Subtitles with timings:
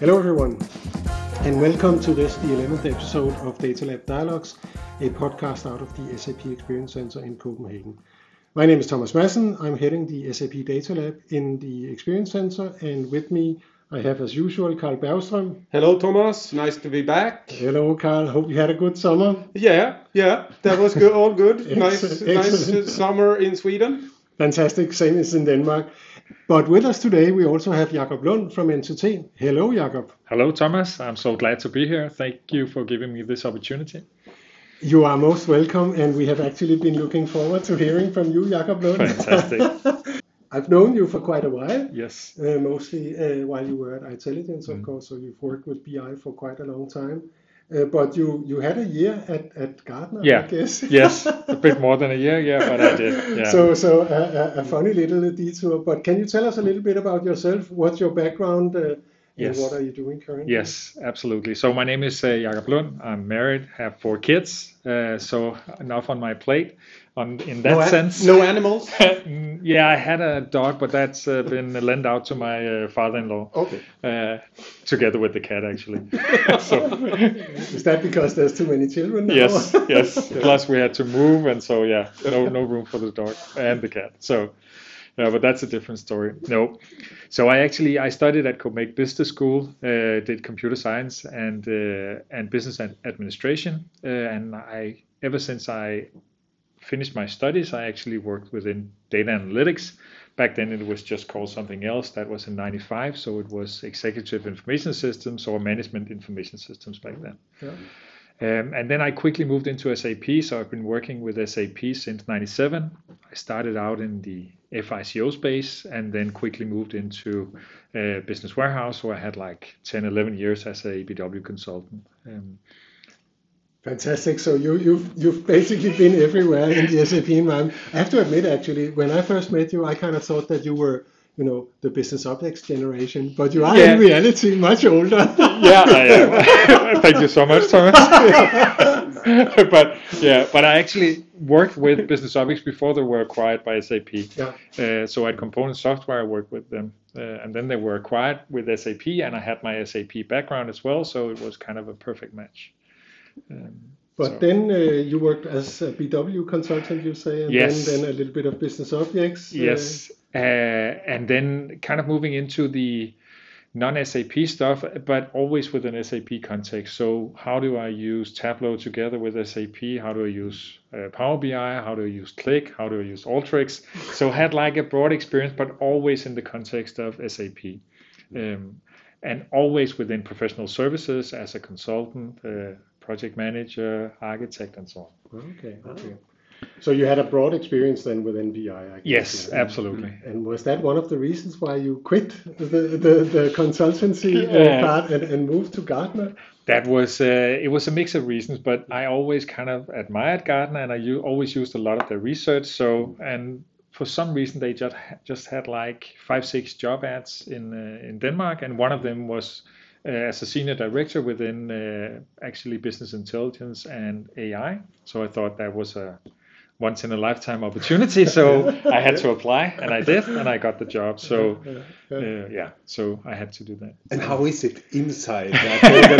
[0.00, 0.56] Hello, everyone,
[1.40, 4.54] and welcome to this, the 11th episode of Data Lab Dialogues,
[5.00, 7.98] a podcast out of the SAP Experience Center in Copenhagen.
[8.54, 9.60] My name is Thomas Madsen.
[9.60, 13.60] I'm heading the SAP Data Lab in the Experience Center, and with me
[13.90, 15.62] I have, as usual, Carl Bergström.
[15.72, 16.52] Hello, Thomas.
[16.52, 17.50] Nice to be back.
[17.50, 18.28] Hello, Carl.
[18.28, 19.34] Hope you had a good summer.
[19.54, 21.10] Yeah, yeah, that was good.
[21.10, 21.76] All good.
[21.76, 24.12] nice, nice summer in Sweden.
[24.38, 24.92] Fantastic.
[24.92, 25.88] Same as in Denmark.
[26.46, 29.28] But with us today, we also have Jakob Lund from NTT.
[29.34, 30.12] Hello, Jakob.
[30.24, 31.00] Hello, Thomas.
[31.00, 32.08] I'm so glad to be here.
[32.08, 34.04] Thank you for giving me this opportunity.
[34.80, 38.48] You are most welcome, and we have actually been looking forward to hearing from you,
[38.48, 38.98] Jakob Lund.
[38.98, 39.60] Fantastic.
[40.52, 41.90] I've known you for quite a while.
[41.92, 42.38] Yes.
[42.38, 44.84] Uh, mostly uh, while you were at itelligence, of mm.
[44.84, 45.08] course.
[45.08, 47.22] So you've worked with BI for quite a long time.
[47.70, 50.40] Uh, but you you had a year at, at Gartner, yeah.
[50.40, 50.82] I guess.
[50.90, 53.38] yes, a bit more than a year, yeah, but I did.
[53.38, 53.50] Yeah.
[53.50, 55.78] So so uh, a, funny little detour.
[55.80, 57.70] But can you tell us a little bit about yourself?
[57.70, 58.74] What's your background?
[58.74, 58.96] Uh,
[59.36, 59.56] yes.
[59.56, 60.50] And what are you doing currently?
[60.50, 61.54] Yes, absolutely.
[61.54, 63.00] So my name is uh, Jakob Lund.
[63.04, 64.72] I'm married, have four kids.
[64.86, 66.78] Uh, so enough on my plate
[67.18, 68.24] on in that no sense.
[68.24, 68.90] no animals.
[69.62, 73.50] yeah, I had a dog, but that's uh, been lent out to my uh, father-in-law.
[73.54, 73.82] Okay.
[74.04, 74.38] Uh,
[74.86, 76.00] together with the cat, actually.
[76.60, 76.86] so,
[77.74, 79.26] is that because there's too many children?
[79.26, 79.34] Now?
[79.34, 80.32] Yes, yes.
[80.32, 83.80] Plus, we had to move, and so yeah, no, no room for the dog and
[83.80, 84.12] the cat.
[84.20, 84.50] So.
[85.20, 86.34] Yeah, but that's a different story.
[86.46, 86.78] No,
[87.28, 92.22] so I actually I studied at Copenhagen Business School, uh, did computer science and uh,
[92.30, 96.06] and business administration, uh, and I ever since I
[96.88, 99.92] finished my studies, I actually worked within data analytics.
[100.36, 102.10] Back then, it was just called something else.
[102.10, 107.20] That was in '95, so it was executive information systems or management information systems back
[107.20, 107.36] then.
[107.60, 107.76] Yeah.
[108.40, 110.42] Um, and then I quickly moved into SAP.
[110.42, 112.90] So I've been working with SAP since '97.
[113.30, 117.52] I started out in the FICO space and then quickly moved into
[117.94, 122.06] uh, business warehouse, where I had like 10, 11 years as a BW consultant.
[122.26, 122.58] Um,
[123.88, 124.38] Fantastic.
[124.38, 127.74] So you, you've you've basically been everywhere in the SAP environment.
[127.94, 130.62] I have to admit, actually, when I first met you, I kind of thought that
[130.66, 131.06] you were,
[131.38, 133.94] you know, the business objects generation, but you are yeah.
[133.94, 135.16] in reality much older.
[135.38, 137.00] yeah, I am.
[137.00, 137.94] Thank you so much, Thomas.
[139.70, 144.12] but yeah, but I actually worked with business objects before they were acquired by SAP.
[144.12, 144.52] Yeah.
[144.78, 148.40] Uh, so at Component Software, I worked with them, uh, and then they were acquired
[148.50, 151.88] with SAP, and I had my SAP background as well, so it was kind of
[151.88, 152.74] a perfect match.
[153.50, 153.80] Um,
[154.16, 154.38] but so.
[154.38, 157.86] then uh, you worked as a BW consultant, you say, and yes.
[157.86, 159.54] then, then a little bit of business objects.
[159.54, 163.14] Uh, yes, uh, and then kind of moving into the
[163.74, 166.96] non-SAP stuff, but always with an SAP context.
[166.96, 170.00] So how do I use Tableau together with SAP?
[170.02, 171.74] How do I use uh, Power BI?
[171.82, 172.74] How do I use Qlik?
[172.76, 173.82] How do I use Alteryx?
[174.14, 177.80] So had like a broad experience, but always in the context of SAP.
[178.34, 178.80] Um,
[179.22, 182.78] and always within professional services as a consultant, uh,
[183.08, 185.40] project manager, architect, and so on.
[185.52, 186.14] Okay, okay.
[186.80, 189.00] So you had a broad experience then within BI.
[189.04, 190.12] yes, absolutely.
[190.26, 194.86] And was that one of the reasons why you quit the the, the consultancy uh,
[194.86, 196.34] part and, and moved to Gartner?
[196.66, 200.44] That was uh, it was a mix of reasons, but I always kind of admired
[200.44, 202.66] Gartner, and I u- always used a lot of their research.
[202.66, 207.72] So and for some reason they just just had like five six job ads in
[207.72, 212.20] uh, in Denmark, and one of them was uh, as a senior director within uh,
[212.44, 214.80] actually business intelligence and AI.
[215.04, 216.18] So I thought that was a
[216.80, 218.24] once in a lifetime opportunity.
[218.24, 221.18] So I had to apply, and I did, and I got the job.
[221.18, 221.58] So
[222.12, 222.16] uh,
[222.48, 223.94] yeah, so I had to do that.
[224.10, 225.82] And how is it inside that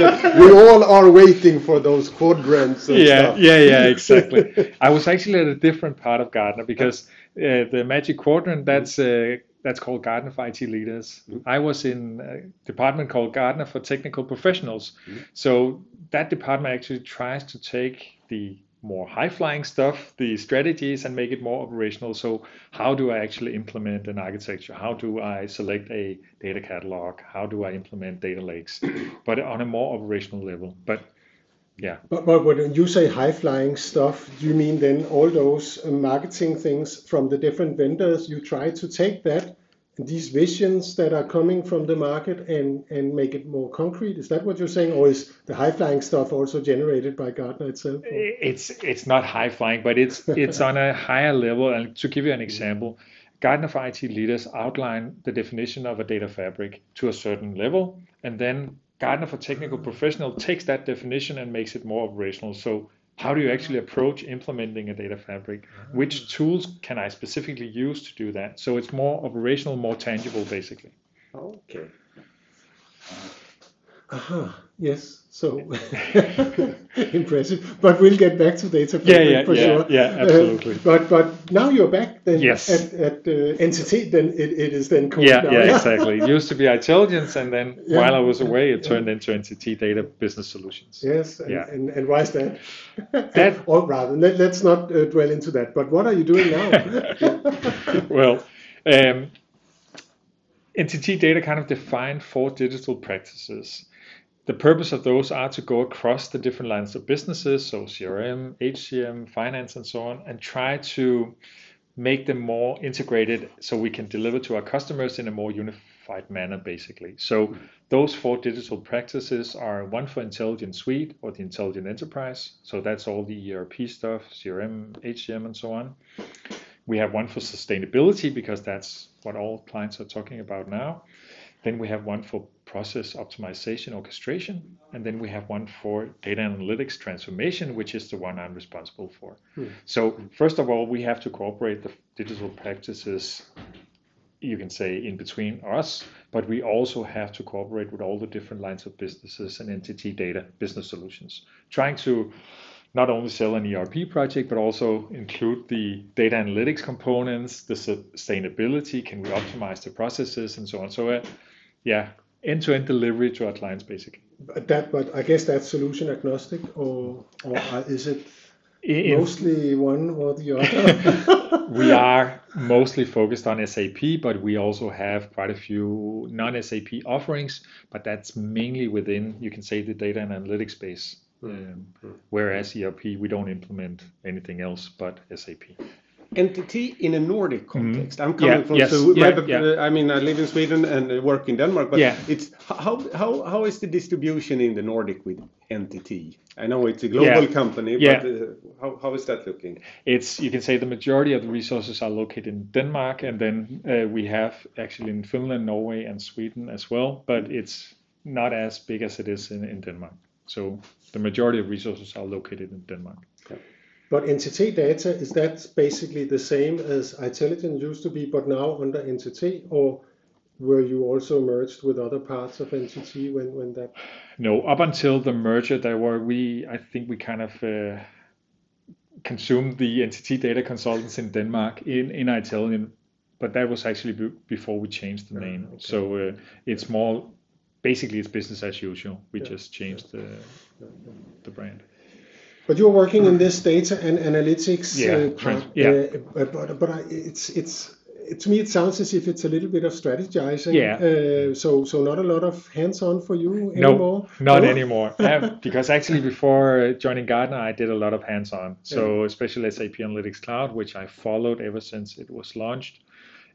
[0.00, 0.40] organization?
[0.40, 2.88] we all are waiting for those quadrants.
[2.88, 3.38] yeah, stuff.
[3.38, 4.74] yeah, yeah, yeah, exactly.
[4.80, 8.98] I was actually at a different part of Gartner because uh, the Magic Quadrant that's
[8.98, 11.22] uh, that's called Gartner for IT leaders.
[11.28, 11.48] Mm-hmm.
[11.48, 14.92] I was in a department called Gartner for technical professionals.
[15.08, 15.20] Mm-hmm.
[15.34, 21.16] So that department actually tries to take the more high flying stuff, the strategies, and
[21.16, 22.14] make it more operational.
[22.14, 24.74] So, how do I actually implement an architecture?
[24.74, 27.20] How do I select a data catalog?
[27.20, 28.80] How do I implement data lakes?
[29.26, 30.76] but on a more operational level.
[30.84, 31.02] But
[31.78, 31.96] yeah.
[32.08, 35.90] But, but when you say high flying stuff, do you mean then all those uh,
[35.90, 38.28] marketing things from the different vendors?
[38.28, 39.56] You try to take that
[39.98, 44.28] these visions that are coming from the market and and make it more concrete is
[44.28, 48.02] that what you're saying or is the high flying stuff also generated by gartner itself
[48.02, 48.08] or?
[48.12, 52.26] it's it's not high flying but it's it's on a higher level and to give
[52.26, 52.98] you an example
[53.40, 57.98] gartner for it leaders outline the definition of a data fabric to a certain level
[58.22, 62.54] and then Gartner for Technical Professional takes that definition and makes it more operational.
[62.54, 65.66] So how do you actually approach implementing a data fabric?
[65.92, 66.26] Which ah.
[66.28, 68.60] tools can I specifically use to do that?
[68.60, 70.92] So it's more operational, more tangible, basically.
[71.34, 71.86] Okay.
[74.10, 75.22] Aha, yes.
[75.36, 75.58] So
[76.96, 77.76] impressive.
[77.82, 79.86] But we'll get back to data Yeah, yeah, for yeah, sure.
[79.90, 80.74] yeah, Uh, absolutely.
[80.82, 82.70] but but now you're back then Yes.
[82.70, 84.10] at, at uh, NTT.
[84.10, 86.20] Then it, it is then called Yeah, yeah, exactly.
[86.20, 87.98] It used to be itelligence, and then Yeah.
[87.98, 91.02] while I was away, it turned into NTT Data Business Solutions.
[91.04, 91.68] Yes, and, Yeah.
[91.70, 92.58] and, and why is that?
[93.34, 95.74] That- or rather, let, let's not uh, dwell into that.
[95.74, 96.68] But what are you doing now?
[98.08, 98.34] well,
[98.86, 99.30] um,
[100.78, 103.84] NTT Data kind of defined four digital practices.
[104.46, 108.54] The purpose of those are to go across the different lines of businesses, so CRM,
[108.60, 111.34] HCM, finance, and so on, and try to
[111.96, 116.30] make them more integrated so we can deliver to our customers in a more unified
[116.30, 117.14] manner, basically.
[117.16, 117.64] So mm-hmm.
[117.88, 122.52] those four digital practices are one for Intelligent Suite or the Intelligent Enterprise.
[122.62, 125.96] So that's all the ERP stuff, CRM, HCM, and so on.
[126.86, 131.02] We have one for sustainability because that's what all clients are talking about now.
[131.64, 132.46] Then we have one for
[132.76, 134.56] process optimization orchestration.
[134.92, 139.10] And then we have one for data analytics transformation, which is the one I'm responsible
[139.18, 139.30] for.
[139.86, 140.00] So,
[140.40, 143.22] first of all, we have to cooperate the digital practices,
[144.50, 148.30] you can say, in between us, but we also have to cooperate with all the
[148.36, 152.30] different lines of businesses and NTT data business solutions, trying to
[152.92, 159.00] not only sell an ERP project, but also include the data analytics components, the sustainability,
[159.08, 160.90] can we optimize the processes, and so on.
[160.90, 161.22] So, uh,
[161.84, 162.08] yeah,
[162.44, 164.22] end to end delivery to our clients, basically.
[164.40, 167.56] But that, but I guess that's solution agnostic, or or
[167.88, 168.26] is it
[168.82, 171.46] In- mostly one or the other?
[171.68, 177.62] we are mostly focused on SAP, but we also have quite a few non-SAP offerings,
[177.90, 181.16] but that's mainly within, you can say, the data and analytics space.
[181.42, 181.86] Um,
[182.30, 185.64] whereas ERP, we don't implement anything else but SAP.
[186.36, 188.20] Entity in a Nordic context.
[188.20, 188.62] I'm coming Mm-hmm.
[188.62, 189.46] Yeah, from yes, so yeah, my-
[189.76, 189.86] yeah.
[189.86, 192.16] I mean I live in Sweden and uh, work in Denmark, but Yeah.
[192.28, 195.38] it's how how how is the distribution in the Nordic with
[195.70, 196.36] NTT?
[196.58, 198.22] I know it's a global company, Yeah.
[198.22, 198.46] but uh,
[198.80, 199.78] how how is that looking?
[200.04, 203.80] It's you can say the majority of the resources are located in Denmark, and then
[203.84, 207.22] uh, we have actually in Finland, Norway, and Sweden as well.
[207.26, 207.94] But it's
[208.24, 210.14] not as big as it is in, in Denmark.
[210.46, 210.78] So
[211.12, 213.18] the majority of resources are located in Denmark.
[214.08, 218.80] But NTT data is that basically the same as Intelligent used to be, but now
[218.80, 220.00] under NTT, or
[220.58, 223.92] were you also merged with other parts of NTT when when that?
[224.38, 226.66] No, up until the merger, there were we.
[226.66, 228.00] I think we kind of uh,
[229.24, 232.92] consumed the NTT data consultants in Denmark in in Italian,
[233.40, 235.68] but that was actually be- before we changed the name.
[235.78, 236.32] So uh,
[236.64, 237.28] it's more
[237.82, 239.20] basically it's business as usual.
[239.32, 240.24] We just changed the
[241.42, 241.82] the brand.
[242.66, 245.90] But you're working in this data and analytics Yeah, uh, trans- yeah.
[246.40, 247.94] uh, but but I, it's it's
[248.28, 250.74] it, to me it sounds as if it's a little bit of strategizing.
[250.74, 250.96] Yeah.
[250.96, 253.76] Uh, so so not a lot of hands-on for you anymore.
[253.76, 254.68] No, not No?
[254.68, 255.14] anymore.
[255.62, 258.76] Because actually, before uh, joining Gartner, I did a lot of hands-on.
[258.82, 263.00] So especially SAP Analytics Cloud, which I followed ever since it was launched.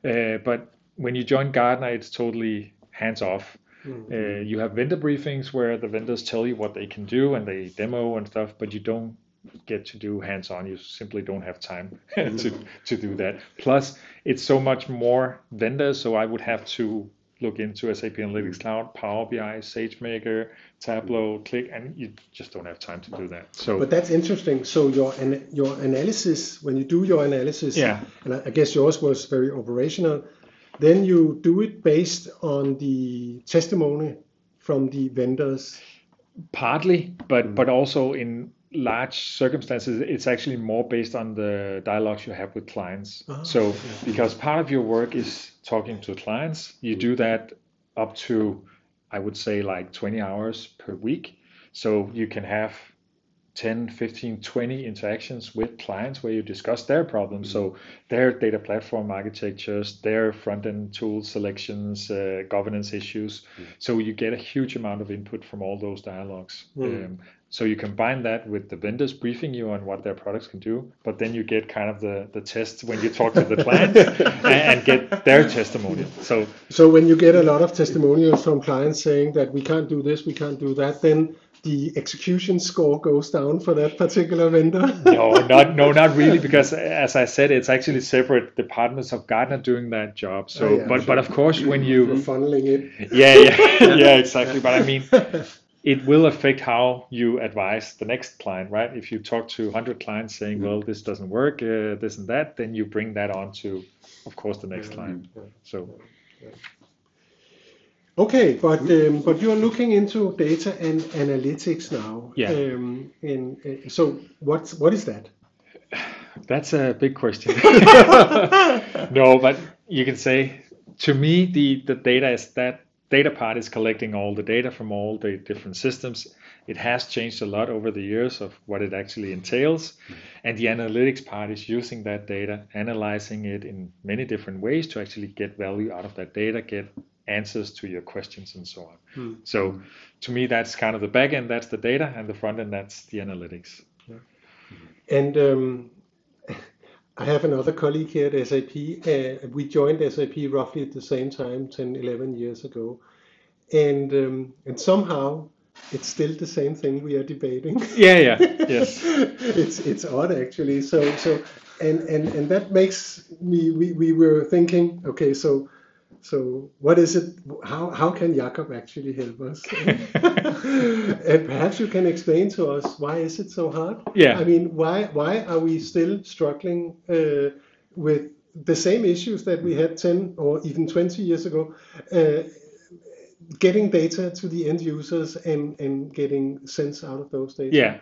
[0.04, 0.60] Uh, but
[0.96, 3.58] when you join Gartner, it's totally hands-off.
[3.86, 7.48] Uh, you have vendor briefings where the vendors tell you what they can do and
[7.48, 9.18] they demo and stuff, but you don't
[9.66, 10.68] get to do hands-on.
[10.68, 12.52] You simply don't have time to
[12.86, 13.40] to do that.
[13.58, 18.60] Plus, it's so much more vendors, so I would have to look into SAP Analytics
[18.60, 23.48] Cloud, Power BI, SageMaker, Tableau, Qlik, and you just don't have time to do that.
[23.56, 24.64] So But that's interesting.
[24.64, 25.12] So your
[25.52, 28.00] your analysis, when you do your analysis, Yeah.
[28.26, 30.24] and I, I guess yours was very operational.
[30.82, 34.18] Then you do it based on the testimony
[34.58, 35.80] from the vendors.
[36.54, 37.56] partly, but mm-hmm.
[37.56, 42.68] but also in large circumstances, it's actually more based on the dialogues you have with
[42.68, 43.24] clients.
[43.28, 47.54] Ah, so because part of your work is talking to clients, you do that
[47.98, 48.62] up to
[49.12, 51.38] I would say like 20 hours per week.
[51.74, 52.74] So you can have
[53.56, 57.52] 10, 15, 20 interactions with clients where you discuss their problems.
[57.52, 57.76] So
[58.10, 63.44] their data platform architectures, their front end tool selections, uh, governance issues.
[63.80, 66.66] So you get a huge amount of input from all those dialogues.
[67.08, 67.20] Um,
[67.52, 70.92] so you combine that with the vendors briefing you on what their products can do,
[71.04, 73.98] but then you get kind of the, the test when you talk to the clients
[74.46, 76.10] and, and get their testimonial.
[76.22, 79.90] So So when you get a lot of testimonials from clients saying that we can't
[79.90, 84.50] do this, we can't do that, then the execution score goes down for that particular
[84.50, 84.88] vendor.
[85.06, 89.60] no, not no, not really, because as I said, it's actually separate departments of Gartner
[89.60, 90.50] doing that job.
[90.50, 93.12] So, Oh, yeah, but but of course, when You're you funneling it.
[93.12, 94.60] yeah yeah yeah exactly.
[94.60, 95.04] But I mean,
[95.84, 98.96] it will affect how you advise the next client, right?
[98.96, 102.56] If you talk to 100 clients saying, well, this doesn't work, uh, this and that,
[102.56, 103.84] then you bring that on to,
[104.26, 105.28] of course, the next client.
[105.64, 105.90] So
[108.18, 112.34] Okay, but um, but you're looking into data and analytics now.
[112.36, 112.50] Yeah.
[112.52, 115.30] Um, and uh, so what's what is that?
[116.48, 117.56] That's a big question.
[119.12, 119.58] no, but
[119.88, 120.62] you can say
[121.00, 124.92] to me the the data is that data part is collecting all the data from
[124.92, 126.28] all the different systems.
[126.66, 129.94] It has changed a lot over the years of what it actually entails,
[130.44, 135.02] and the analytics part is using that data, analyzing it in many different ways to
[135.02, 136.88] actually get value out of that data, get
[137.28, 138.98] answers to your questions and so on.
[139.44, 139.82] So
[140.22, 142.72] to me that's kind of the back end, that's the data, and the front end
[142.72, 143.82] that's the analytics.
[145.10, 145.92] And um,
[147.18, 148.72] I have another colleague here at SAP.
[149.06, 153.00] Uh, we joined SAP roughly at the same time, 10, 11 years ago.
[153.74, 155.50] And, um, and somehow
[155.92, 157.80] it's still the same thing we are debating.
[157.96, 158.38] Yeah, yeah,
[158.68, 159.02] yes.
[159.04, 160.82] it's it's odd actually.
[160.82, 161.42] So so
[161.82, 165.70] and and and that makes me we, we were thinking okay so
[166.22, 169.64] so what is it how how can Jakob actually help us?
[171.32, 173.98] And perhaps you can explain to us why is it so hard?
[174.16, 174.38] Yeah.
[174.40, 177.58] I mean why why are we still struggling uh,
[177.96, 178.32] with
[178.66, 181.74] the same issues that we had 10 or even 20 years ago
[182.12, 182.44] uh,
[183.60, 187.76] getting data to the end users and and getting sense out of those data?
[187.76, 187.98] Yeah,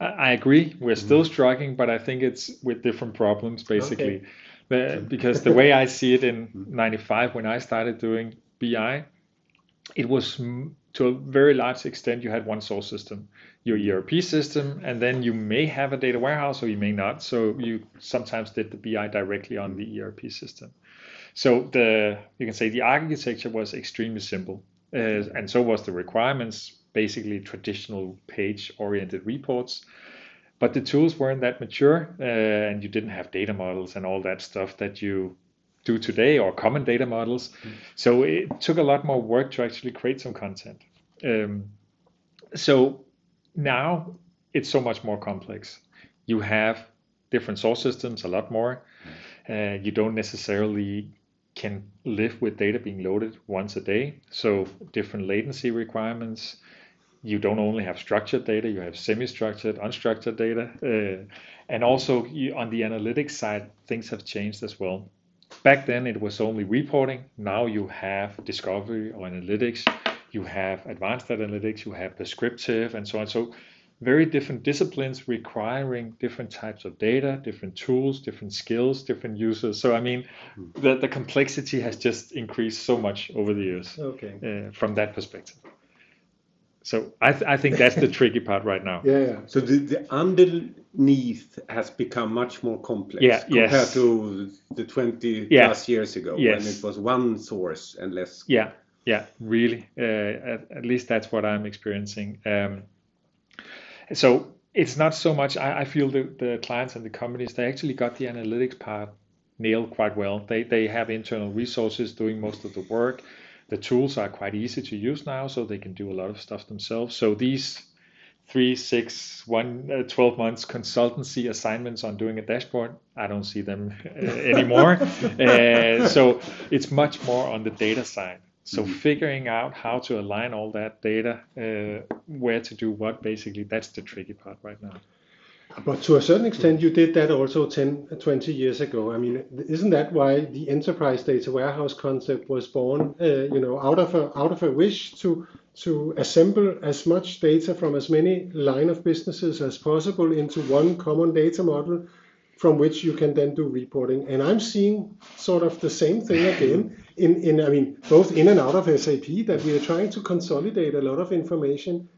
[0.00, 0.76] I agree.
[0.78, 4.18] We're still struggling, but I think it's with different problems basically.
[4.18, 4.26] The-
[4.68, 6.74] because the way I see it in hmm.
[6.74, 9.04] '95 when I started doing BI,
[9.94, 13.28] it was to a very large extent you had one source system,
[13.64, 13.90] your hmm.
[13.90, 17.22] ERP system, and then you may have a data warehouse or you may not.
[17.22, 20.00] So you sometimes did the BI directly on the hmm.
[20.00, 20.72] ERP system.
[21.34, 25.92] So the you can say the architecture was extremely simple, uh, and so was the
[25.92, 26.72] requirements.
[26.92, 29.84] Basically, traditional page-oriented reports,
[30.58, 32.24] but the tools weren't that mature, uh,
[32.70, 35.36] and you didn't have data models and all that stuff that you
[35.84, 37.50] do today, or common data models.
[37.94, 40.82] So it took a lot more work to actually create some content.
[41.24, 41.64] Um,
[42.54, 43.04] so
[43.54, 44.16] now
[44.52, 45.80] it's so much more complex.
[46.26, 46.86] You have
[47.30, 48.82] different source systems, a lot more.
[49.48, 51.10] Uh, you don't necessarily
[51.54, 54.20] can live with data being loaded once a day.
[54.30, 56.56] So different latency requirements.
[57.26, 60.70] You don't only have structured data, you have semi-structured, unstructured data.
[60.80, 61.24] Uh,
[61.68, 65.10] and also you, on the analytics side, things have changed as well.
[65.64, 67.24] Back then it was only reporting.
[67.36, 69.80] Now you have discovery or analytics,
[70.30, 73.26] you have advanced analytics, you have prescriptive and so on.
[73.26, 73.52] So
[74.00, 79.80] very different disciplines requiring different types of data, different tools, different skills, different users.
[79.80, 80.28] So I mean,
[80.74, 85.12] the, the complexity has just increased so much over the years okay uh, from that
[85.14, 85.56] perspective.
[86.86, 89.00] So I, th- I think that's the tricky part right now.
[89.04, 93.94] yeah yeah So the, the underneath has become much more complex Yeah, compared yes.
[93.94, 95.66] to the 20 Yeah.
[95.66, 96.62] plus years ago Yes.
[96.64, 98.44] when it was one source and less.
[98.46, 98.70] Yeah,
[99.04, 99.88] yeah, really.
[99.98, 102.38] Uh, at, at least that's what I'm experiencing.
[102.46, 102.84] Um,
[104.14, 105.56] so it's not so much.
[105.56, 109.08] I, I feel the, the clients and the companies they actually got the analytics part
[109.58, 110.38] nailed quite well.
[110.38, 113.22] They they have internal resources doing most of the work.
[113.68, 116.40] The tools are quite easy to use now, so they can do a lot of
[116.40, 117.16] stuff themselves.
[117.16, 117.82] So these
[118.48, 123.62] three, six, one, uh, 12 months consultancy assignments on doing a dashboard, I don't see
[123.62, 124.92] them uh, anymore.
[125.40, 128.38] uh, so it's much more on the data side.
[128.62, 133.62] So figuring out how to align all that data, uh, where to do what, basically,
[133.62, 134.94] that's the tricky part right now.
[135.84, 139.12] But to a certain extent, you did that also 10, 20 years ago.
[139.12, 143.14] I mean, isn't that why the enterprise data warehouse concept was born?
[143.20, 145.46] Uh, you know, out of a out of a wish to
[145.82, 150.96] to assemble as much data from as many line of businesses as possible into one
[150.96, 152.06] common data model,
[152.56, 154.26] from which you can then do reporting.
[154.28, 158.48] And I'm seeing sort of the same thing again in in I mean, both in
[158.48, 162.08] and out of SAP that we are trying to consolidate a lot of information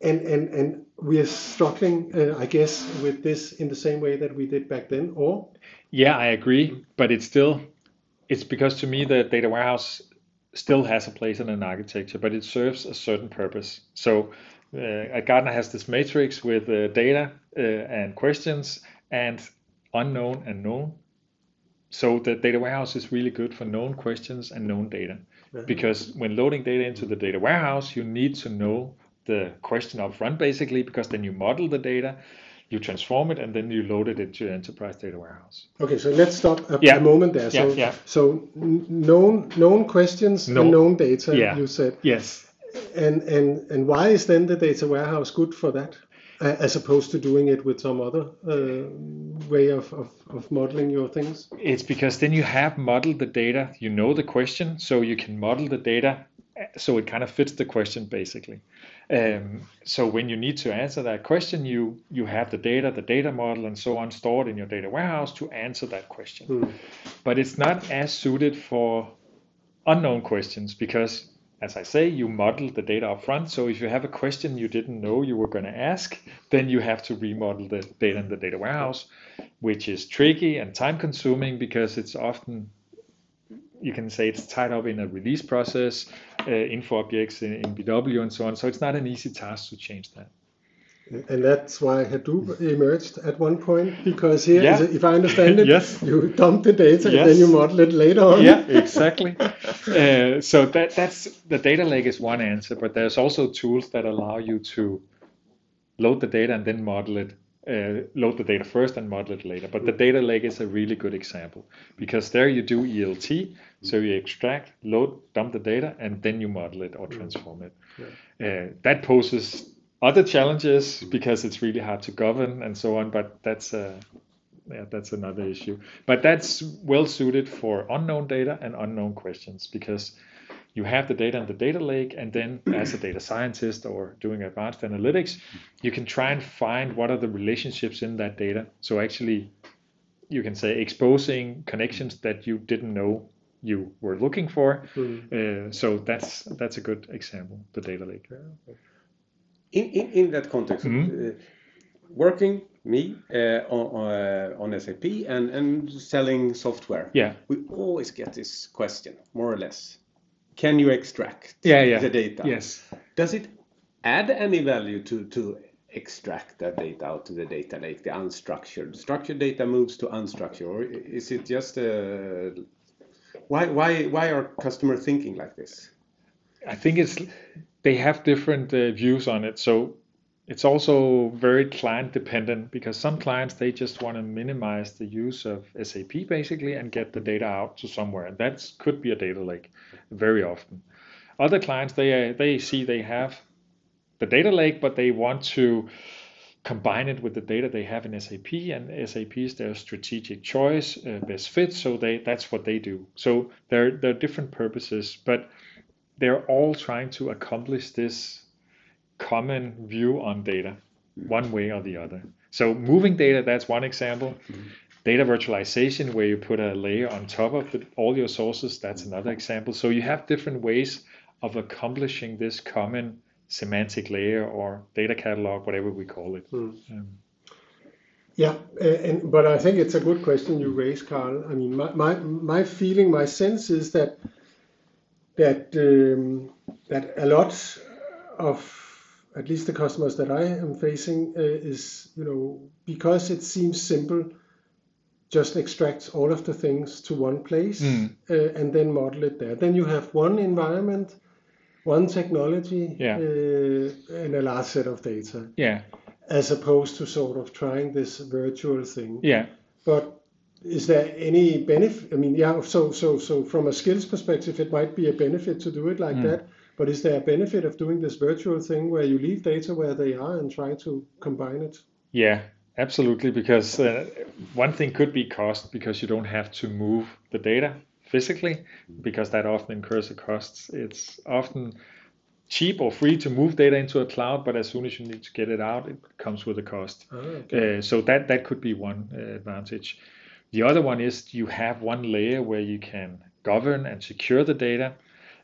[0.00, 4.16] and and and we are struggling, uh, I guess, with this in the same way
[4.16, 5.12] that we did back then.
[5.16, 5.48] Or
[5.90, 7.60] Yeah, I agree, but it's still
[8.28, 10.02] it's because to me the data warehouse
[10.54, 13.80] still has a place in an architecture, but it serves a certain purpose.
[13.94, 14.32] So
[14.74, 19.40] uh, Gartner has this matrix with uh, data uh, and questions and
[19.94, 20.92] unknown and known.
[21.90, 25.18] So the data warehouse is really good for known questions and known data,
[25.64, 28.94] because when loading data into the data warehouse, you need to know
[29.28, 32.16] the question up front basically, because then you model the data.
[32.70, 35.68] You transform it and then you load it into your enterprise data warehouse.
[35.80, 36.96] okay, so let's stop a, Yeah.
[36.96, 37.50] a moment there.
[37.50, 37.94] So Yeah, yeah.
[38.04, 40.60] so known known questions No.
[40.60, 41.32] and known data.
[41.36, 41.56] Yeah.
[41.60, 42.46] You said, Yes.
[43.06, 45.96] and and and why is then the data warehouse good for that?
[46.40, 48.84] As opposed to doing it with some other uh,
[49.48, 51.48] way of, of, of modeling your things.
[51.72, 55.40] It's because then you have modeled the data, you know the question, so you can
[55.40, 56.26] model the data
[56.76, 58.60] so it kind of fits the question basically.
[59.10, 63.02] Um, so when you need to answer that question, you you have the data, the
[63.02, 66.74] data model, and so on stored in your data warehouse to answer that question.
[67.24, 69.10] But it's not as suited for
[69.86, 71.26] unknown questions because,
[71.62, 73.50] as I say, you model the data up front.
[73.50, 76.68] So if you have a question you didn't know you were going to ask, then
[76.68, 79.06] you have to remodel the data in the data warehouse,
[79.60, 82.68] which is tricky and time consuming because it's often
[83.80, 86.06] you can say it's tied up in a release process,
[86.48, 88.56] info objects in, in BW and so on.
[88.56, 90.30] So it's not an easy task to change that.
[91.30, 94.82] And that's why Hadoop emerged at one point because here, Yeah.
[94.82, 96.02] if I understand it, Yes.
[96.02, 98.42] you dump the data and then you model it later on.
[98.42, 99.34] yeah, exactly.
[99.40, 104.04] Uh, so that that's the data lake is one answer, but there's also tools that
[104.04, 105.00] allow you to
[105.98, 107.32] load the data and then model it.
[107.68, 109.68] Uh, load the data first and model it later.
[109.68, 113.98] But the data lake is a really good example because there you do ELT, so
[113.98, 117.72] you extract, load, dump the data, and then you model it or transform it.
[118.40, 119.68] Uh, that poses
[120.00, 123.10] other challenges because it's really hard to govern and so on.
[123.10, 124.00] But that's uh,
[124.70, 125.78] yeah, that's another issue.
[126.06, 130.12] But that's well suited for unknown data and unknown questions because
[130.74, 134.16] you have the data in the data lake, and then as a data scientist or
[134.20, 135.38] doing advanced analytics,
[135.82, 138.66] you can try and find what are the relationships in that data.
[138.80, 139.50] So actually,
[140.28, 143.28] you can say exposing connections that you didn't know
[143.62, 144.84] you were looking for.
[144.96, 148.28] Uh, so that's that's a good example, the data lake.
[149.72, 151.08] In, in, in that context, Mhm.
[151.08, 151.34] uh,
[152.08, 157.34] working me uh, on, uh, on SAP and, and selling software, Yeah.
[157.48, 159.98] we always get this question, more or less.
[160.58, 162.00] Can you extract Yeah, yeah.
[162.00, 162.42] the data?
[162.44, 162.82] Yes.
[163.14, 163.46] Does it
[164.02, 165.58] add any value to, to
[165.90, 168.96] extract that data out to the data lake, the unstructured?
[168.96, 172.54] Structured data moves to unstructured, or is it just a.
[173.46, 175.90] Why, why, why are customers thinking like this?
[176.66, 177.16] I think it's
[177.82, 179.60] they have different uh, views on it.
[179.60, 179.94] So
[180.48, 185.44] it's also very client dependent because some clients they just want to minimize the use
[185.44, 188.32] of SAP basically and get the data out to somewhere.
[188.32, 189.70] That could be a data lake
[190.10, 190.82] very often.
[191.38, 193.38] Other clients they they see they have
[194.20, 195.88] the data lake, but they want to
[196.64, 200.98] combine it with the data they have in SAP, and SAP is their strategic choice,
[201.06, 201.74] uh, best fit.
[201.74, 203.06] So they that's what they do.
[203.16, 205.50] So there there are different purposes, but
[206.16, 208.42] they're all trying to accomplish this
[209.18, 210.76] common view on data,
[211.26, 212.22] one way or the other.
[212.50, 214.34] So moving data, that's one example.
[215.04, 219.04] Data virtualization, where you put a layer on top of the, all your sources, that's
[219.04, 219.72] another example.
[219.72, 221.04] So you have different ways
[221.42, 226.46] of accomplishing this common semantic layer or data catalog, whatever we call it.
[226.52, 226.78] Um,
[228.36, 231.44] Yeah, and but I think it's a good question you raise, Carl.
[231.50, 234.18] I mean, my my, my feeling, my sense is that
[235.36, 236.50] that um,
[236.88, 237.52] that a lot
[238.38, 238.87] of
[239.38, 241.40] at least the customers that I am facing uh,
[241.72, 244.24] is you know because it seems simple,
[245.30, 248.10] just extract all of the things to one place Mm.
[248.30, 249.54] uh, and then model it there.
[249.56, 251.14] Then you have one environment,
[251.84, 253.18] one technology, Yeah.
[253.18, 255.82] uh, and a large set of data yeah,
[256.28, 259.20] as opposed to sort of trying this virtual thing.
[259.22, 259.46] yeah.
[259.84, 260.04] But
[260.64, 262.12] is there any benefit?
[262.12, 262.60] I mean, yeah.
[262.62, 266.00] So, so, so from a skills perspective, it might be a benefit to do it
[266.00, 266.40] like that.
[266.78, 269.94] But is there a benefit of doing this virtual thing where you leave data where
[269.94, 271.76] they are and try to combine it?
[272.12, 272.40] Yeah,
[272.78, 273.32] absolutely.
[273.32, 274.06] Because uh,
[274.54, 278.64] one thing could be cost because you don't have to move the data physically,
[279.02, 280.70] because that often incurs a cost.
[280.72, 281.74] It's often
[282.48, 285.22] cheap or free to move data into a cloud, but as soon as you need
[285.24, 287.06] to get it out, it comes with a cost.
[287.12, 289.98] Uh, so that that could be one uh, advantage.
[290.52, 294.54] The other one is you have one layer where you can govern and secure the
[294.54, 294.94] data.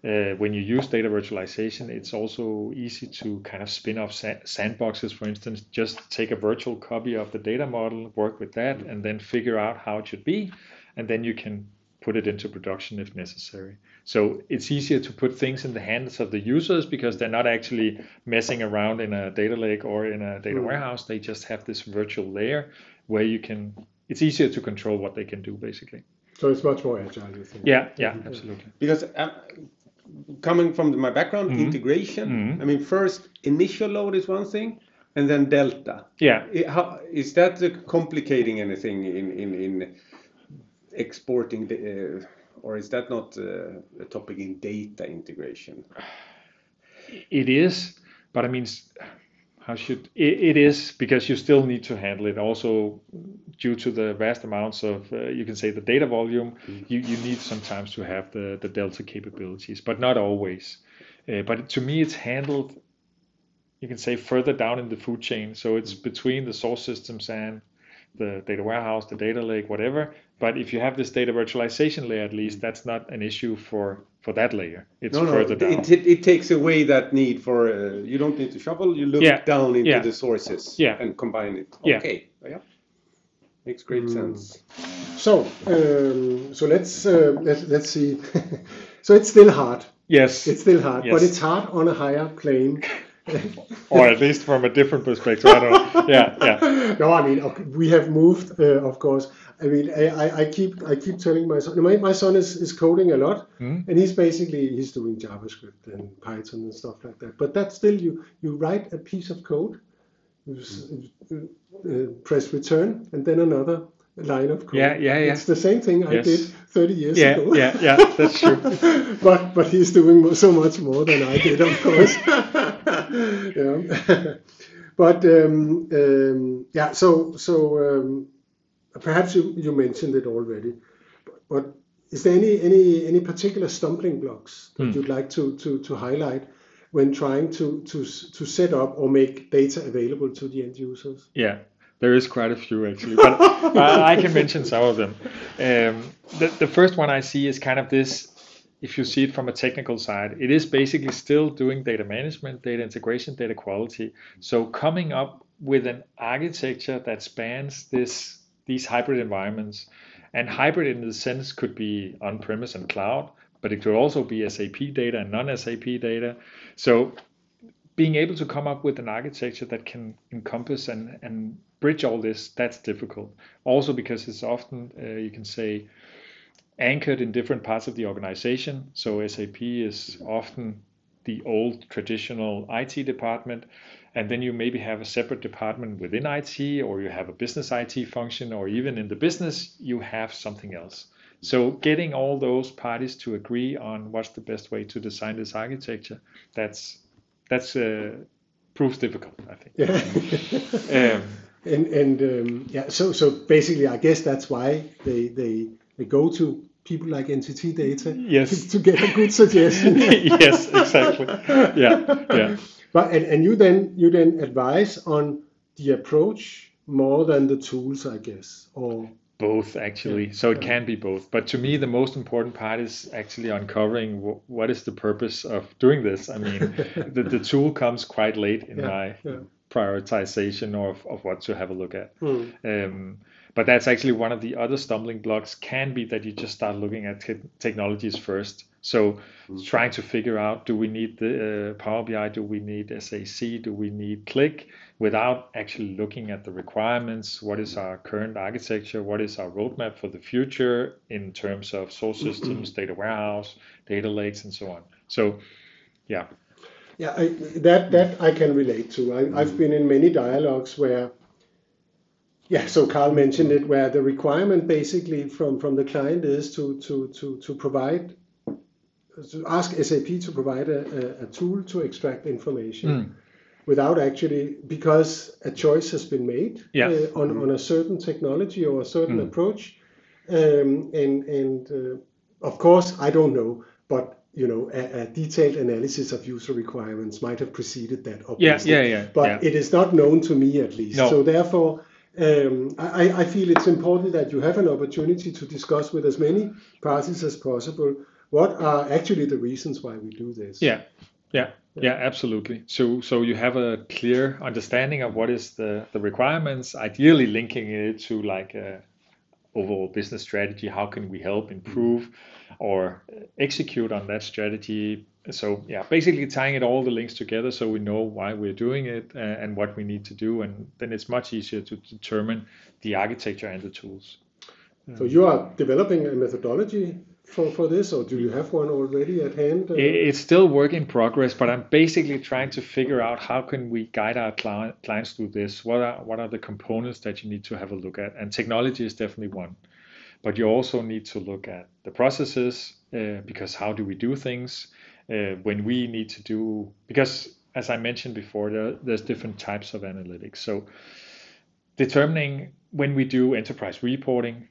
[0.04, 4.42] Uh, when you use data virtualization, it's also easy to kind of spin off sa-
[4.44, 5.62] sandboxes, for instance.
[5.70, 9.58] Just take a virtual copy of the data model, work with that, and then figure
[9.58, 10.52] out how it should be,
[10.96, 11.66] and then you can
[12.02, 13.78] put it into production if necessary.
[14.04, 17.46] So it's easier to put things in the hands of the users because they're not
[17.46, 21.06] actually messing around in a data lake or in a data warehouse.
[21.06, 22.72] They just have this virtual layer
[23.06, 23.74] where you can.
[24.10, 26.02] It's easier to control what they can do, basically.
[26.38, 27.64] So it's much more agile, you think?
[27.64, 28.66] Yeah, yeah, absolutely.
[28.78, 29.30] Because uh,
[30.42, 31.60] coming from my background, Mm-hmm.
[31.66, 34.80] integration, I mean, first initial load is one thing,
[35.16, 36.04] and then delta.
[36.18, 39.94] Yeah, I- How, is that complicating anything in, in, in
[40.92, 41.76] exporting, the,
[42.22, 42.26] uh,
[42.62, 45.84] or is that not uh, a topic in data integration?
[47.30, 47.98] it is,
[48.32, 48.66] but I mean,
[49.66, 52.36] how should it, it is because you still need to handle it.
[52.36, 53.00] Also,
[53.58, 56.56] due to the vast amounts of, uh, you can say, the data volume,
[56.88, 60.78] you, you need sometimes to have the, the Delta capabilities, but not always.
[61.26, 62.78] Uh, but to me, it's handled,
[63.80, 65.54] you can say, further down in the food chain.
[65.54, 67.62] So it's between the source systems and
[68.16, 70.14] the data warehouse, the data lake, whatever.
[70.38, 74.04] But if you have this data virtualization layer, at least that's not an issue for
[74.24, 74.86] for that layer.
[75.02, 75.72] It's No, no, further it, down.
[75.72, 78.96] it, it takes away that need for uh, you don't need to shovel.
[78.96, 80.00] You look Yeah, down into yeah.
[80.00, 80.96] the sources Yeah.
[81.02, 81.76] and combine it.
[81.96, 82.58] Okay, yeah,
[83.66, 84.58] makes great sense.
[85.16, 88.10] So, um, so let's uh, let's let's see.
[89.02, 89.84] so it's still hard.
[90.08, 92.82] yes, It's still hard, but it's hard on a higher plane.
[93.90, 95.46] or at least from a different perspective.
[95.56, 96.04] I don't know.
[96.08, 96.96] Yeah, yeah.
[97.00, 99.30] no, I mean okay, we have moved, uh, of course.
[99.62, 101.80] I mean, I, I, I keep I keep telling my son.
[101.80, 103.80] My, my son is, is coding a lot, Hmm?
[103.88, 107.38] and he's basically he's doing JavaScript and Python and stuff like that.
[107.38, 109.80] But that's still you you write a piece of code,
[110.46, 110.86] you s-
[111.32, 111.36] uh,
[111.88, 113.82] uh, press return, and then another
[114.16, 114.74] line of code.
[114.80, 115.32] Yeah, yeah, yeah.
[115.32, 116.24] It's the same thing I Yes.
[116.24, 117.54] did 30 years Yeah, ago.
[117.54, 118.56] yeah, yeah, that's true.
[119.22, 122.16] but but he's doing so much more than I did, of course.
[123.56, 124.34] yeah.
[124.96, 128.26] but um, um, yeah, so so um,
[129.00, 130.74] perhaps you, you mentioned it already,
[131.24, 131.74] but, but
[132.10, 134.92] is there any any any particular stumbling blocks that Hmm.
[134.92, 136.44] you'd like to, to, to highlight
[136.92, 141.28] when trying to, to to set up or make data available to the end users?
[141.34, 141.58] Yeah,
[141.98, 143.40] there is quite a few actually, but
[143.76, 145.14] I, can mention some of them.
[145.58, 148.30] Um, the first one I see is kind of this.
[148.82, 152.62] If you see it from a technical side, it is basically still doing data management,
[152.62, 154.12] data integration, data quality.
[154.40, 159.86] So coming up with an architecture that spans this these hybrid environments,
[160.32, 164.48] and hybrid in the sense could be on-premise and cloud, but it could also be
[164.48, 166.36] SAP data and non-SAP data.
[166.76, 167.12] So
[167.96, 172.20] being able to come up with an architecture that can encompass and, and bridge all
[172.20, 173.34] this, that's difficult.
[173.64, 175.86] Also because it's often, uh, you can say,
[176.78, 178.90] anchored in different parts of the organization.
[178.94, 180.82] So SAP is often
[181.24, 183.64] the old traditional IT department,
[184.14, 187.72] and then you maybe have a separate department within IT, or you have a business
[187.72, 191.06] IT function, or even in the business, you have something else.
[191.40, 195.54] So getting all those parties to agree on what's the best way to design this
[195.54, 196.20] architecture,
[196.54, 196.98] that's
[197.50, 198.12] that's uh,
[198.74, 199.72] proves difficult, I think.
[199.76, 201.14] Yeah.
[201.14, 201.22] Um,
[201.66, 206.30] and and um, yeah, so so basically, I guess that's why they they, they go
[206.30, 208.50] to people like NTT Data Yes.
[208.50, 209.96] to, to get a good suggestion.
[210.40, 211.26] yes, exactly.
[211.80, 212.56] Yeah, yeah.
[212.92, 215.42] But and, and you then you then advise on
[215.76, 220.32] the approach more than the tools, I guess, or Both actually.
[220.32, 221.30] So it can be both.
[221.30, 225.44] But to me, the most important part is actually uncovering w- what is the purpose
[225.44, 226.28] of doing this.
[226.28, 226.60] I mean,
[226.94, 229.38] the, the tool comes quite late in Yeah, my yeah.
[229.70, 232.12] prioritization of, of what to have a look at.
[232.20, 232.50] Hmm.
[232.64, 233.18] Um,
[233.54, 236.76] but that's actually one of the other stumbling blocks can be that you just start
[236.76, 238.64] looking at te- technologies first.
[238.80, 239.64] So mm.
[239.64, 243.62] trying to figure out do we need the uh, Power BI, do we need SAC,
[243.62, 244.66] do we need Qlik,
[244.98, 247.40] without actually looking at the requirements.
[247.40, 247.82] What is mm.
[247.82, 249.02] our current architecture?
[249.02, 252.28] What is our roadmap for the future in terms of source mm-hmm.
[252.28, 254.82] systems, data warehouse, data lakes, and so on.
[255.08, 255.38] So,
[256.08, 256.26] yeah,
[256.98, 259.14] Yeah, I, that that I can relate to.
[259.14, 259.58] I, I've mm.
[259.58, 261.10] been in many dialogues where,
[262.48, 262.66] yeah.
[262.66, 267.08] So Carl mentioned it, where the requirement basically from from the client is to to
[267.08, 268.14] to to provide,
[269.30, 270.80] to ask SAP to provide a,
[271.20, 272.88] a, a tool to extract information.
[272.90, 273.12] Mm.
[273.66, 276.88] Without actually, because a choice has been made Yeah.
[276.88, 279.22] uh, on, on a certain technology or a certain Mm.
[279.28, 279.78] approach,
[280.28, 285.56] um, and and uh, of course I don't know, but you know a, a detailed
[285.56, 288.20] analysis of user requirements might have preceded that.
[288.38, 289.06] yeah, yeah, yeah.
[289.14, 289.48] But yeah.
[289.48, 290.98] it is not known to me at least.
[290.98, 291.08] No.
[291.08, 291.86] So therefore,
[292.18, 296.18] um, I, I feel it's important that you have an opportunity to discuss with as
[296.18, 297.96] many parties as possible
[298.30, 300.62] what are actually the reasons why we do this.
[300.62, 300.82] Yeah,
[301.32, 302.62] yeah, yeah, absolutely.
[302.66, 306.74] So, so you have a clear understanding of what is the the requirements.
[306.74, 308.82] Ideally, linking it to like a
[309.54, 310.68] overall business strategy.
[310.68, 312.08] How can we help improve
[312.58, 313.02] or
[313.38, 315.06] execute on that strategy?
[315.30, 318.86] So, yeah, basically tying it all the links together so we know why we're doing
[318.86, 322.46] it uh, and what we need to do, and then it's much easier to determine
[322.82, 324.18] the architecture and the tools.
[324.98, 329.22] So you are developing a methodology for, for this, or do you have one already
[329.22, 329.70] at hand?
[329.70, 333.84] It's still work in progress, but I'm basically trying to figure out how can we
[333.86, 335.64] guide our cli- clients through this.
[335.64, 338.14] What are what are the components that you need to have a look at?
[338.16, 339.56] And technology is definitely one,
[340.24, 344.16] but you also need to look at the processes uh, because how do we do
[344.16, 344.68] things
[345.10, 349.74] uh, when we need to do because as I mentioned before, there, there's different types
[349.74, 350.38] of analytics.
[350.38, 350.66] So
[351.76, 354.48] determining when we do enterprise reporting,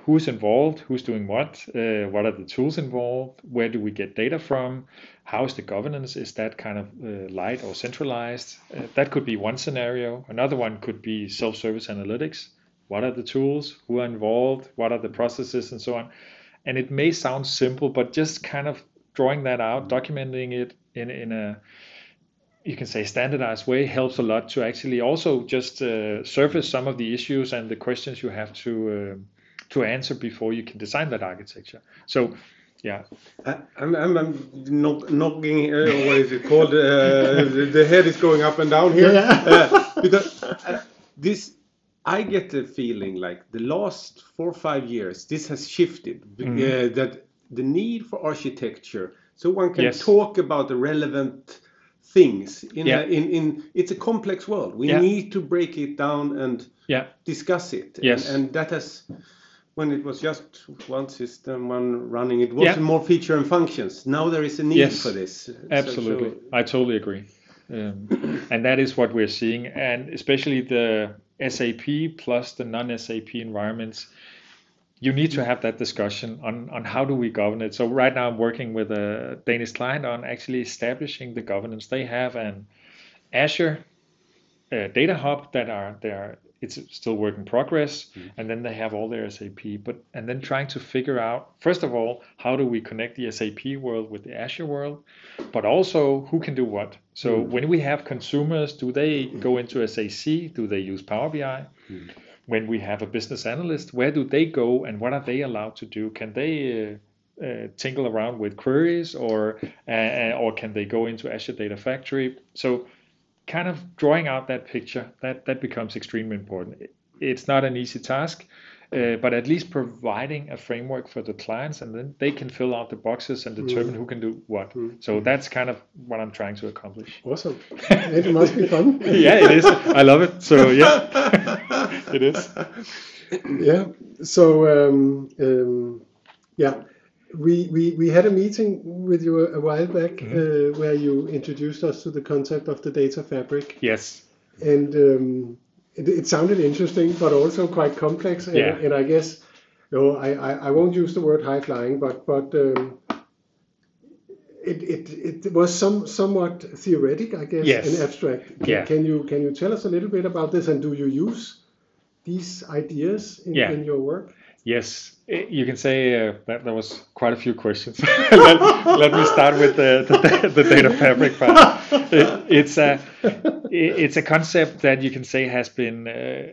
[0.00, 4.16] who's involved, who's doing what, uh, what are the tools involved, where do we get
[4.16, 4.86] data from,
[5.22, 8.56] how is the governance, is that kind of uh, light or centralized?
[8.76, 10.24] Uh, that could be one scenario.
[10.28, 12.48] Another one could be self-service analytics.
[12.88, 16.10] What are the tools, who are involved, what are the processes, and so on.
[16.64, 18.82] And it may sound simple, but just kind of
[19.14, 21.60] drawing that out, documenting it in in a
[22.64, 26.86] you can say standardized way helps a lot to actually also just uh, surface some
[26.86, 29.42] of the issues and the questions you have to uh,
[29.72, 31.80] to answer before you can design that architecture.
[32.06, 32.36] So,
[32.82, 33.04] yeah.
[33.46, 36.68] I, I'm, I'm, I'm knock, knocking, uh, what is it called?
[36.68, 39.12] Uh, the, the head is going up and down here.
[39.12, 39.42] Yeah.
[39.46, 40.82] Uh, because uh,
[41.16, 41.52] this,
[42.04, 46.22] I get the feeling like the last four or five years, this has shifted.
[46.36, 46.58] Mhm.
[46.58, 50.00] Uh, that the need for architecture, so one can Yes.
[50.00, 51.60] talk about the relevant
[52.04, 53.00] things in, Yeah.
[53.00, 55.00] a, in in it's a complex world we Yeah.
[55.00, 57.04] need to break it down and Yeah.
[57.24, 58.28] discuss it Yes.
[58.28, 59.04] and, and that has
[59.76, 60.42] when it was just
[60.88, 64.78] one system one running it was more feature and functions now there is a need
[64.78, 65.02] Yes.
[65.02, 67.24] for this So- Absolutely, so- I totally agree,
[67.70, 68.08] um,
[68.50, 74.06] and that is what we're seeing, and especially the SAP plus the non-SAP environments.
[75.00, 77.74] You need to have that discussion on, on how do we govern it.
[77.74, 81.88] So right now I'm working with a Danish client on actually establishing the governance.
[81.88, 82.66] They have an
[83.32, 83.84] Azure
[84.70, 88.74] uh, data hub that are they are it's still work in progress and then they
[88.74, 92.56] have all their sap but and then trying to figure out first of all how
[92.56, 95.02] do we connect the sap world with the azure world
[95.52, 96.96] but also who can do what?
[97.14, 101.66] So when we have consumers do they go into sac do they use power bi
[102.46, 105.76] when we have a business analyst where do they go and what are they allowed
[105.76, 106.10] to do?
[106.10, 106.98] Can they
[107.40, 111.76] uh, uh, tingle around with queries or uh, or can they go into azure data
[111.76, 112.36] factory?
[112.54, 112.86] So
[113.46, 116.90] kind of drawing out that picture that that becomes extremely important.
[117.20, 118.44] It's not an easy task
[118.92, 122.74] uh, but at least providing a framework for the clients and then they can fill
[122.74, 124.72] out the boxes and determine who can do what.
[125.00, 127.22] So that's kind of what i'm trying to accomplish.
[127.24, 127.58] Awesome.
[127.70, 129.00] it must be fun.
[129.04, 129.64] yeah it is.
[129.64, 130.42] I love it.
[130.42, 131.08] So yeah.
[132.12, 132.50] It is.
[133.58, 133.86] Yeah.
[134.22, 136.02] So um, um,
[136.56, 136.82] yeah,
[137.34, 140.74] we, we we had a meeting with you a, a while back Mm-hmm.
[140.74, 144.22] uh, where you introduced us to the concept of the data fabric, yes
[144.62, 145.58] and um,
[145.94, 148.46] it, it sounded interesting, but also quite complex.
[148.46, 148.76] And, Yeah.
[148.76, 149.40] and I guess
[149.90, 152.54] no, I, I, I won't use the word high flying, but but.
[152.54, 152.98] Um,
[154.64, 157.86] it, it, it was some somewhat theoretic, I guess, Yes.
[157.88, 158.60] and abstract.
[158.60, 158.84] Can, Yeah.
[158.84, 161.60] can you can you tell us a little bit about this, and do you use
[162.24, 163.72] these ideas in, Yeah.
[163.72, 164.34] in your work?
[164.64, 168.00] Yes, eh, you can say uh, that there was quite a few questions.
[168.30, 171.80] let, let me start with the, the, the data fabric part.
[172.12, 176.52] It- it's a it- it's a concept that you can say has been uh,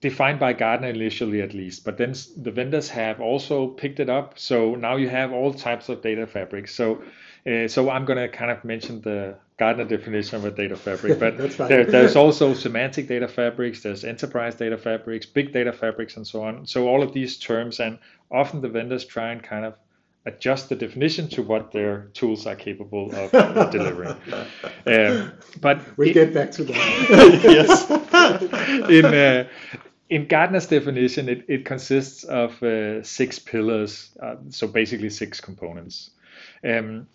[0.00, 4.38] defined by Gartner initially, at least, but then the vendors have also picked it up.
[4.38, 6.74] So now you have all types of data fabrics.
[6.74, 7.02] So
[7.46, 11.20] uh, so I'm going to kind of mention the Gartner definition of a data fabric,
[11.20, 16.26] but there, there's also semantic data fabrics, there's enterprise data fabrics, big data fabrics, and
[16.26, 16.66] so on.
[16.66, 17.98] So all of these terms, and
[18.32, 19.74] often the vendors try and kind of
[20.26, 24.16] adjust the definition to what their tools are capable of delivering.
[24.84, 26.74] Um, but We'll get back to that.
[27.44, 27.86] yes.
[28.88, 29.48] In uh,
[30.08, 36.10] in Gartner's definition, it, it consists of uh, six pillars, uh, so basically six components.
[36.62, 37.08] Um,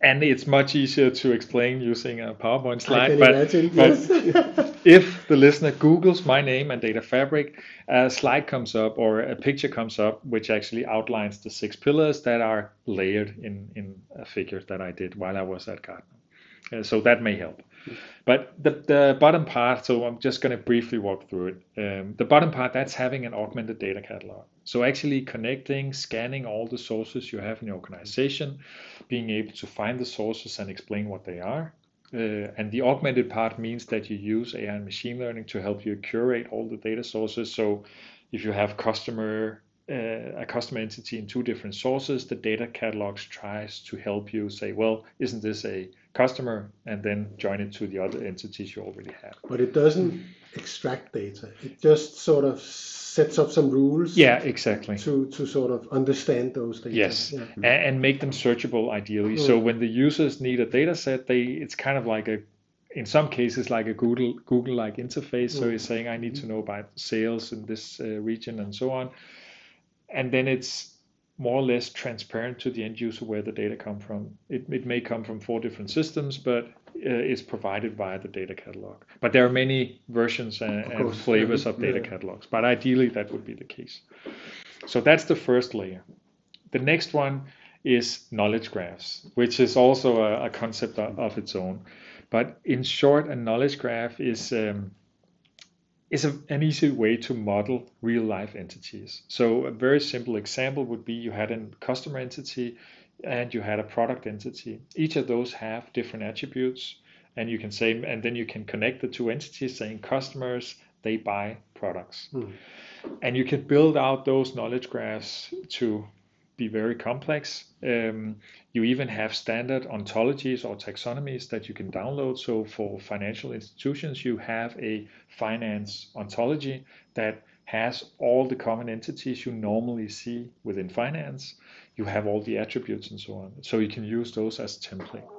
[0.00, 3.18] and it's much easier to explain using a PowerPoint slide.
[3.18, 3.68] but, imagine.
[3.68, 4.74] but yes.
[4.84, 9.34] if the listener Googles my name and data fabric, a slide comes up or a
[9.34, 14.24] picture comes up which actually outlines the six pillars that are layered in, in a
[14.24, 16.04] figure that I did while I was at Gartner.
[16.72, 17.62] Uh, so that may help.
[18.24, 21.62] But the, the bottom part, so I'm just going to briefly walk through it.
[21.78, 24.44] Um, the bottom part, that's having an augmented data catalog.
[24.64, 28.58] So actually connecting, scanning all the sources you have in your organization,
[29.08, 31.72] being able to find the sources and explain what they are.
[32.14, 35.84] Uh, and the augmented part means that you use AI and machine learning to help
[35.84, 37.52] you curate all the data sources.
[37.52, 37.84] So
[38.32, 43.24] if you have customer uh, a customer entity in two different sources, the data catalogs
[43.24, 47.86] tries to help you say, well, isn't this a customer, and then join it to
[47.86, 49.34] the other entities you already have.
[49.48, 51.50] but it doesn't extract data.
[51.62, 54.96] It just sort of sets up some rules Yeah, exactly.
[54.98, 56.96] to, to sort of understand those data.
[56.96, 57.44] Yes, Yeah.
[57.56, 59.36] and, and make them searchable ideally.
[59.36, 62.38] So when the users need a data set, they it's kind of like a
[62.92, 65.50] in some cases like a Google Google like interface.
[65.50, 68.90] So you're saying I need to know about sales in this uh, region and so
[68.90, 69.10] on,
[70.08, 70.96] and then it's
[71.38, 74.30] more or less transparent to the end user where the data come from.
[74.48, 78.54] It, it may come from four different systems, but uh, it's provided via the data
[78.54, 79.02] catalog.
[79.20, 82.08] But there are many versions and, and flavors of data Yeah.
[82.08, 82.46] catalogs.
[82.46, 84.00] But ideally, that would be the case.
[84.86, 86.02] So that's the first layer.
[86.70, 87.42] The next one
[87.84, 91.80] is knowledge graphs, which is also a, a concept of, of, its own.
[92.30, 94.90] But in short, a knowledge graph is um,
[96.10, 99.22] is a, an easy way to model real life entities.
[99.28, 102.76] So a very simple example would be you had a customer entity
[103.24, 104.80] and you had a product entity.
[104.94, 106.96] Each of those have different attributes
[107.36, 111.16] and you can say and then you can connect the two entities saying customers they
[111.16, 112.28] buy products.
[112.32, 112.52] Mm.
[113.22, 116.06] And you can build out those knowledge graphs to
[116.56, 117.64] be very complex.
[117.82, 118.36] Um,
[118.72, 122.38] you even have standard ontologies or taxonomies that you can download.
[122.38, 129.44] So for financial institutions, you have a finance ontology that has all the common entities
[129.44, 131.54] you normally see within finance.
[131.96, 133.52] You have all the attributes and so on.
[133.62, 135.35] So you can use those as template.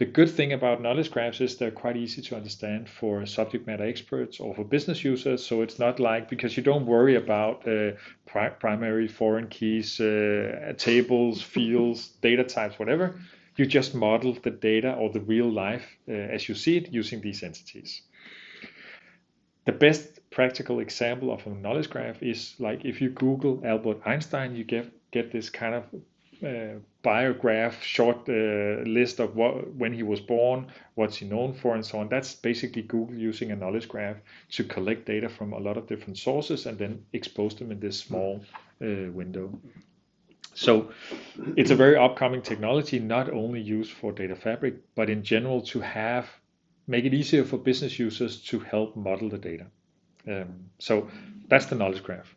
[0.00, 3.84] The good thing about knowledge graphs is they're quite easy to understand for subject matter
[3.84, 5.44] experts or for business users.
[5.44, 7.90] So it's not like because you don't worry about uh,
[8.24, 13.20] pri- primary foreign keys, uh, tables, fields, data types, whatever.
[13.56, 17.20] You just model the data or the real life uh, as you see it using
[17.20, 18.00] these entities.
[19.66, 24.56] The best practical example of a knowledge graph is like if you Google Albert Einstein,
[24.56, 25.84] you get get this kind of
[26.42, 31.74] uh, biograph, short uh, list of what when he was born, what's he known for,
[31.74, 32.08] and so on.
[32.08, 34.16] That's basically Google using a knowledge graph
[34.50, 37.98] to collect data from a lot of different sources and then expose them in this
[37.98, 38.44] small
[38.82, 39.58] uh, window.
[40.54, 40.90] So
[41.56, 45.80] it's a very upcoming technology, not only used for data fabric, but in general to
[45.80, 46.28] have
[46.86, 49.66] make it easier for business users to help model the data.
[50.26, 51.08] Um, so
[51.48, 52.34] that's the knowledge graph.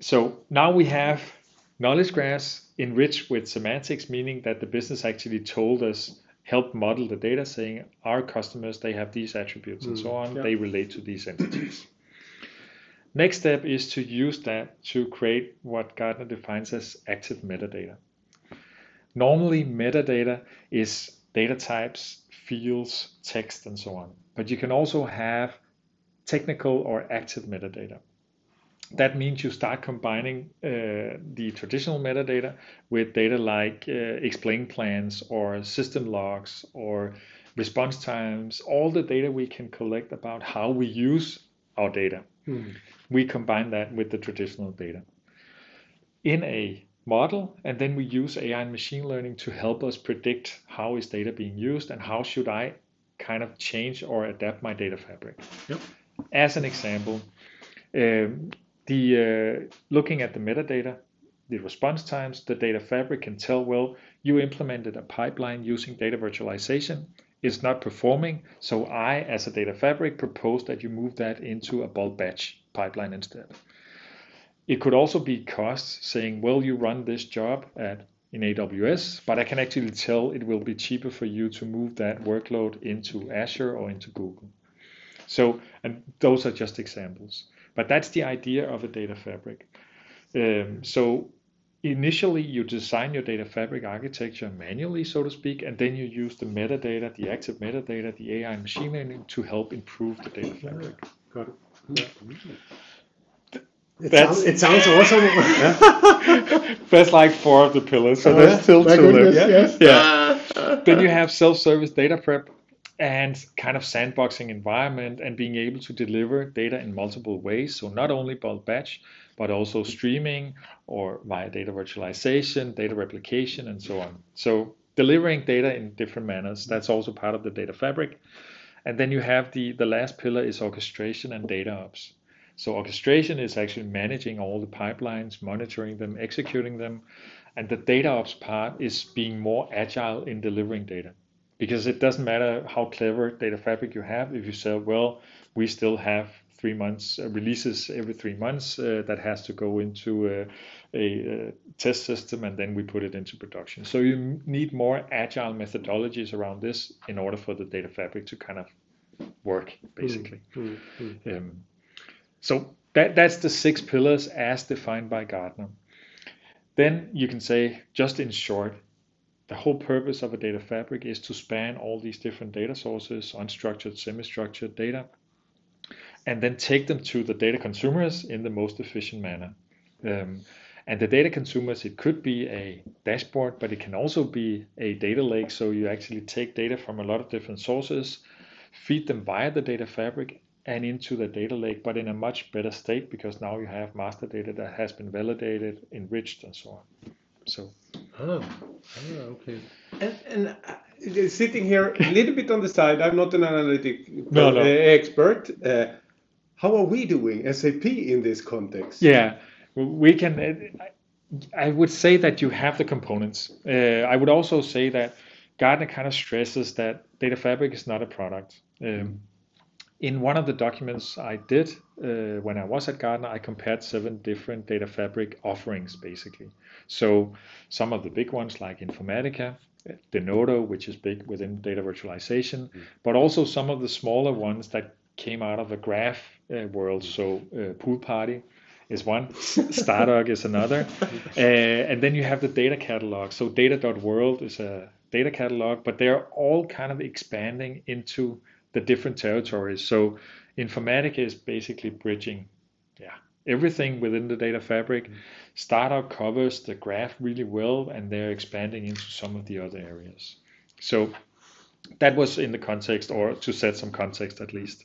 [0.00, 1.20] So now we have
[1.80, 7.16] knowledge graphs enriched with semantics, meaning that the business actually told us, help model the
[7.16, 10.42] data, saying our customers, they have these attributes mm, and so on, yeah.
[10.42, 11.86] they relate to these entities.
[13.14, 17.96] Next step is to use that to create what Gartner defines as active metadata.
[19.14, 24.12] Normally, metadata is data types, fields, text, and so on.
[24.36, 25.56] But you can also have
[26.26, 27.98] technical or active metadata
[28.92, 32.54] that means you start combining uh, the traditional metadata
[32.90, 37.14] with data like uh, explain plans or system logs or
[37.56, 41.40] response times, all the data we can collect about how we use
[41.76, 42.22] our data.
[42.46, 42.74] Mm.
[43.10, 45.02] We combine that with the traditional data
[46.24, 50.60] in a model, and then we use AI and machine learning to help us predict
[50.66, 52.74] how is data being used and how should I
[53.18, 55.38] kind of change or adapt my data fabric.
[55.68, 55.80] Yep.
[56.32, 57.20] As an example,
[57.94, 58.50] um,
[58.90, 60.96] the uh, looking at the metadata,
[61.48, 66.18] the response times, the data fabric can tell, well, you implemented a pipeline using data
[66.18, 67.04] virtualization.
[67.40, 71.84] It's not performing, so I, as a data fabric, propose that you move that into
[71.84, 73.46] a bulk batch pipeline instead.
[74.66, 79.38] It could also be costs, saying, well, you run this job at in AWS, but
[79.38, 83.30] I can actually tell it will be cheaper for you to move that workload into
[83.30, 84.48] Azure or into Google.
[85.26, 87.44] So, and those are just examples.
[87.74, 89.66] But that's the idea of a data fabric.
[90.34, 91.30] Um, so
[91.82, 96.36] initially you design your data fabric architecture manually, so to speak, and then you use
[96.36, 100.54] the metadata, the active metadata, the AI and machine learning to help improve the data
[100.54, 101.04] fabric.
[101.32, 101.54] Got it.
[101.94, 103.62] Yeah.
[104.02, 105.20] It, sounds, it sounds awesome.
[106.90, 109.36] That's like four of the pillars, so uh, there's still two left.
[109.36, 109.76] Yes.
[109.78, 110.80] Yeah.
[110.84, 112.48] then you have self-service data prep,
[113.00, 117.74] and kind of sandboxing environment and being able to deliver data in multiple ways.
[117.74, 119.00] So not only bulk batch,
[119.38, 120.52] but also streaming
[120.86, 124.22] or via data virtualization, data replication, and so on.
[124.34, 128.20] So delivering data in different manners, that's also part of the data fabric.
[128.84, 132.12] And then you have the, the last pillar is orchestration and data ops.
[132.56, 137.00] So orchestration is actually managing all the pipelines, monitoring them, executing them.
[137.56, 141.14] And the data ops part is being more agile in delivering data
[141.60, 145.20] because it doesn't matter how clever data fabric you have if you say well
[145.54, 146.28] we still have
[146.60, 150.40] three months uh, releases every three months uh, that has to go into a,
[150.92, 151.04] a,
[151.48, 153.84] a, test system and then we put it into production.
[153.84, 158.36] So you need more agile methodologies around this in order for the data fabric to
[158.36, 158.66] kind of
[159.44, 160.42] work basically.
[160.54, 161.36] Mm, mm, mm.
[161.36, 161.64] Um,
[162.42, 165.68] so that, that's the six pillars as defined by Gartner.
[166.76, 168.74] Then you can say just in short
[169.50, 173.34] the whole purpose of a data fabric is to span all these different data sources,
[173.36, 175.06] unstructured, semi-structured data,
[176.24, 179.52] and then take them to the data consumers in the most efficient manner.
[180.04, 180.42] Um,
[180.86, 184.94] and the data consumers, it could be a dashboard, but it can also be a
[184.94, 185.50] data lake.
[185.50, 188.18] So you actually take data from a lot of different sources,
[188.70, 192.52] feed them via the data fabric, and into the data lake, but in a much
[192.52, 196.70] better state because now you have master data that has been validated, enriched, and so
[196.70, 197.12] on.
[197.46, 197.70] So
[198.20, 198.40] Ah,
[198.96, 199.58] ah, okay.
[200.00, 204.08] And, and uh, sitting here a little bit on the side, I'm not an analytic
[204.30, 204.60] No, no.
[204.60, 205.50] uh, expert.
[205.64, 205.86] Uh,
[206.56, 209.00] how are we doing SAP in this context?
[209.00, 209.36] yeah,
[209.74, 210.38] we can.
[210.38, 210.84] uh,
[211.56, 213.50] I would say that you have the components.
[213.66, 213.70] Uh,
[214.12, 215.14] I would also say that
[215.58, 218.60] Gartner kind of stresses that data fabric is not a product.
[218.82, 219.20] Um,
[220.00, 221.70] in one of the documents I did
[222.02, 226.50] uh, when I was at Gartner, I compared seven different data fabric offerings basically.
[226.86, 227.34] So
[227.68, 229.56] some of the big ones like Informatica,
[230.10, 232.70] Denodo, which is big within data virtualization,
[233.02, 237.04] but also some of the smaller ones that came out of the graph uh, world.
[237.04, 238.42] So uh, Pool Party
[238.88, 240.86] is one, Stardog is another,
[241.36, 243.32] uh, and then you have the data catalog.
[243.32, 248.40] So Data.world is a data catalog, but they're all kind of expanding into
[248.72, 249.82] the different territories.
[249.82, 250.18] So
[250.58, 252.48] Informatica is basically bridging,
[253.00, 253.14] yeah,
[253.46, 255.10] everything within the data fabric.
[255.56, 260.36] Stardog covers the graph really well, and they're expanding into some of the other areas.
[260.80, 261.12] So
[261.98, 264.84] that was in the context, or to set some context at least.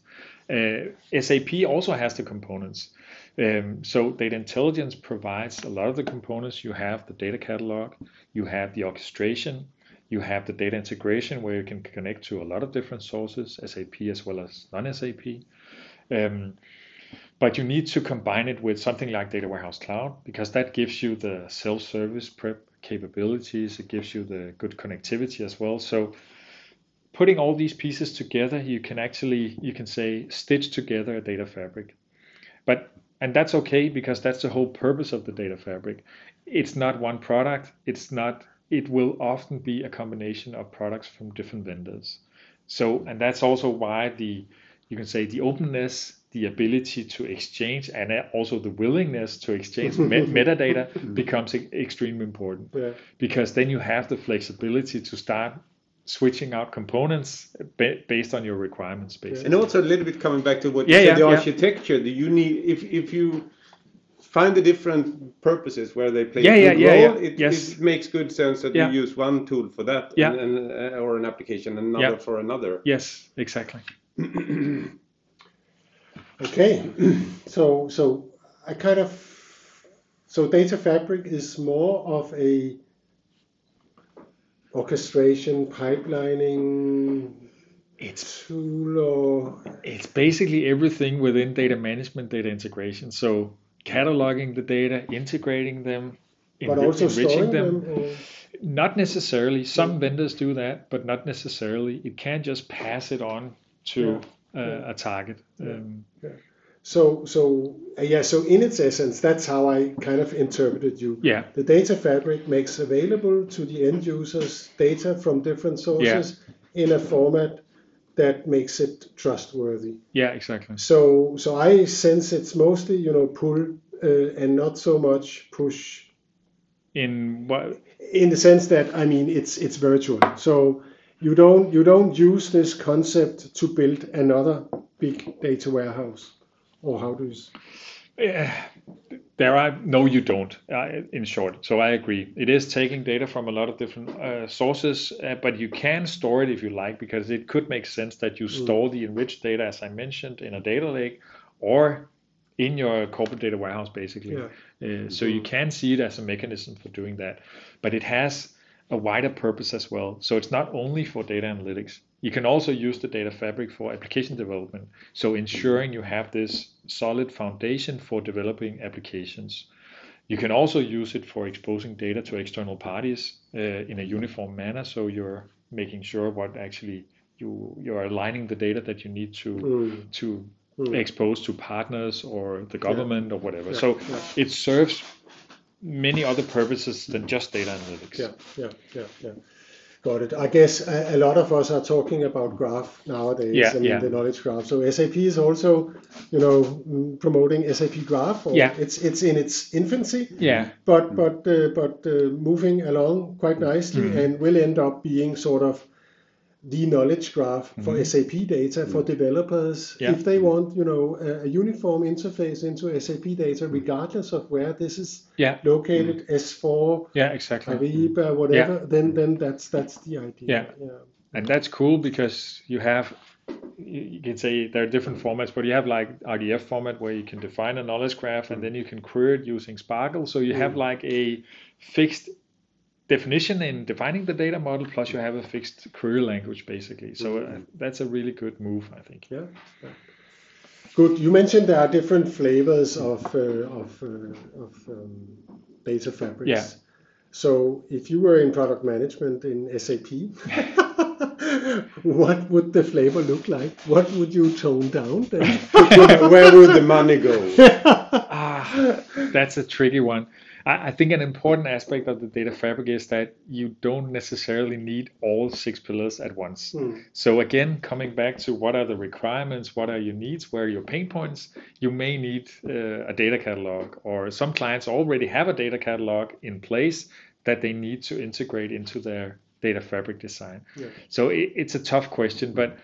[0.49, 2.89] Uh, SAP also has the components.
[3.37, 6.63] Um, so data intelligence provides a lot of the components.
[6.63, 7.93] You have the data catalog,
[8.33, 9.67] you have the orchestration,
[10.09, 13.59] you have the data integration where you can connect to a lot of different sources,
[13.65, 15.25] SAP as well as non-SAP.
[16.11, 16.53] Um,
[17.39, 21.03] but you need to combine it with something like Data Warehouse Cloud because that gives
[21.03, 23.79] you the self-service prep capabilities.
[23.79, 25.79] It gives you the good connectivity as well.
[25.79, 26.13] So
[27.13, 31.45] putting all these pieces together, you can actually you can say stitch together a data
[31.45, 31.95] fabric.
[32.65, 32.91] But
[33.21, 36.03] and that's okay because that's the whole purpose of the data fabric.
[36.45, 37.71] It's not one product.
[37.85, 38.43] It's not.
[38.69, 42.19] It will often be a combination of products from different vendors.
[42.67, 44.45] So and that's also why the
[44.89, 49.97] you can say the openness, the ability to exchange, and also the willingness to exchange
[49.97, 52.91] me- metadata becomes e- extremely important Yeah.
[53.17, 55.53] because then you have the flexibility to start
[56.05, 59.45] switching out components ba- based on your requirements basically.
[59.45, 61.37] And also a little bit coming back to what Yeah, you said, yeah, the yeah.
[61.37, 61.99] architecture.
[61.99, 63.49] Do you need if if you
[64.35, 65.05] find the different
[65.41, 67.27] purposes where they play Yeah, a yeah, yeah, role, yeah.
[67.27, 67.55] It, Yes.
[67.55, 68.91] it makes good sense that Yeah.
[68.91, 70.31] you use one tool for that, Yeah.
[70.31, 72.25] and, and, uh, or an application, and another Yeah.
[72.25, 72.81] for another.
[72.83, 73.81] Yes, exactly.
[76.41, 76.83] Okay,
[77.55, 78.03] so so
[78.67, 79.09] I kind of
[80.27, 82.77] so data fabric is more of a
[84.73, 87.31] orchestration pipelining
[87.97, 93.11] It's tool or it's basically everything within data management, data integration.
[93.11, 93.55] So
[93.85, 96.17] cataloging the data, integrating them,
[96.59, 97.81] but enri- also enriching storing them.
[97.81, 97.93] them.
[98.03, 98.15] or-
[98.61, 99.63] Not necessarily.
[99.65, 102.01] Some vendors do that, but not necessarily.
[102.03, 103.53] It can't just pass it on
[103.93, 104.21] to
[104.55, 105.37] uh, a target.
[105.59, 106.05] Um,
[106.81, 111.17] So so uh, yeah, so in its essence, that's how I kind of interpreted you.
[111.23, 116.39] yeah, The data fabric makes available to the end users data from different sources
[116.75, 117.59] in a format
[118.15, 119.95] that makes it trustworthy.
[120.13, 120.77] yeah, exactly.
[120.77, 123.61] So so I sense it's mostly you know pull
[124.03, 126.03] uh, and not so much push
[126.93, 127.81] In what?
[128.13, 130.19] in the sense that I mean it's it's virtual.
[130.37, 130.83] So
[131.19, 134.63] you don't you don't use this concept to build another
[134.99, 136.31] big data warehouse,
[136.81, 137.35] or how do you?
[138.17, 138.51] Eh,
[139.37, 140.57] there are no, you don't.
[140.71, 142.33] Uh, in short, so I agree.
[142.37, 146.05] It is taking data from a lot of different uh, sources, uh, but you can
[146.07, 149.43] store it if you like, because it could make sense that you store the enriched
[149.43, 151.19] data, as I mentioned, in a data lake,
[151.59, 152.09] or
[152.57, 154.35] in your corporate data warehouse, basically.
[154.81, 157.39] Uh, so you can see it as a mechanism for doing that,
[157.81, 158.53] but it has
[158.89, 160.17] a wider purpose as well.
[160.21, 161.99] So it's not only for data analytics.
[162.21, 164.87] You can also use the data fabric for application development.
[165.13, 169.67] So ensuring you have this solid foundation for developing applications.
[170.27, 174.55] You can also use it for exposing data to external parties uh, in a uniform
[174.55, 174.83] manner.
[174.83, 177.05] So you're making sure what actually
[177.37, 180.11] you you are aligning the data that you need to Mm.
[180.19, 180.95] to Mm.
[180.95, 183.71] expose to partners or the government or whatever.
[183.71, 184.19] Yeah, So yeah.
[184.35, 185.03] it serves
[185.81, 188.19] many other purposes than just data analytics.
[188.19, 189.33] Yeah, yeah, yeah, yeah.
[190.05, 190.33] Got it.
[190.33, 193.55] I guess a, a lot of us are talking about graph nowadays.
[193.55, 193.99] Yeah, mean, yeah.
[193.99, 194.65] the knowledge graph.
[194.67, 195.93] So SAP is also,
[196.31, 198.45] you know, mm, promoting SAP Graph.
[198.51, 198.71] Yeah.
[198.77, 204.03] It's it's in its infancy, Yeah, but but uh, but uh, moving along quite nicely,
[204.03, 204.19] Mm-hmm.
[204.19, 205.83] and will end up being sort of
[206.67, 208.03] the knowledge graph for mm-hmm.
[208.03, 209.05] SAP data for mm-hmm.
[209.05, 210.03] developers Mm-hmm.
[210.03, 210.11] Yeah.
[210.11, 213.73] if they want, you know, a, a uniform interface into SAP data, mm-hmm.
[213.73, 217.75] regardless of where this is yeah, located, S4, yeah, exactly.
[217.75, 220.47] Ariba, whatever, then then that's that's the idea.
[220.47, 220.65] Yeah.
[220.79, 220.99] yeah,
[221.33, 223.13] and that's cool because you have
[223.77, 227.13] you you can say there are different formats, but you have like RDF format where
[227.13, 230.27] you can define a knowledge graph and then you can query it using SPARQL.
[230.27, 231.43] So you have like a
[231.79, 232.29] fixed
[233.07, 237.15] definition in defining the data model, plus you have a fixed query language basically.
[237.15, 239.27] So uh, that's a really good move, I think.
[239.29, 239.41] Yeah.
[239.83, 239.89] yeah.
[240.95, 241.19] Good.
[241.19, 245.27] You mentioned there are different flavors of uh, of, uh, of um,
[245.83, 246.49] data fabrics.
[246.49, 246.65] Yeah.
[247.31, 250.07] So if you were in product management in SAP,
[252.03, 253.77] what would the flavor look like?
[253.81, 255.57] What would you tone down then?
[256.31, 257.53] Where would the money go?
[258.31, 259.03] ah,
[259.33, 260.27] that's a tricky one.
[260.65, 264.77] I, I think an important aspect of the data fabric is that you don't necessarily
[264.77, 266.71] need all six pillars at once.
[266.71, 266.99] Hmm.
[267.13, 270.69] So again, coming back to what are the requirements, what are your needs, where are
[270.69, 271.49] your pain points,
[271.79, 276.31] you may need uh, a data catalog, or some clients already have a data catalog
[276.41, 277.09] in place
[277.43, 280.61] that they need to integrate into their data fabric design.
[280.75, 280.87] Yeah.
[281.09, 282.77] So it, it's a tough question, but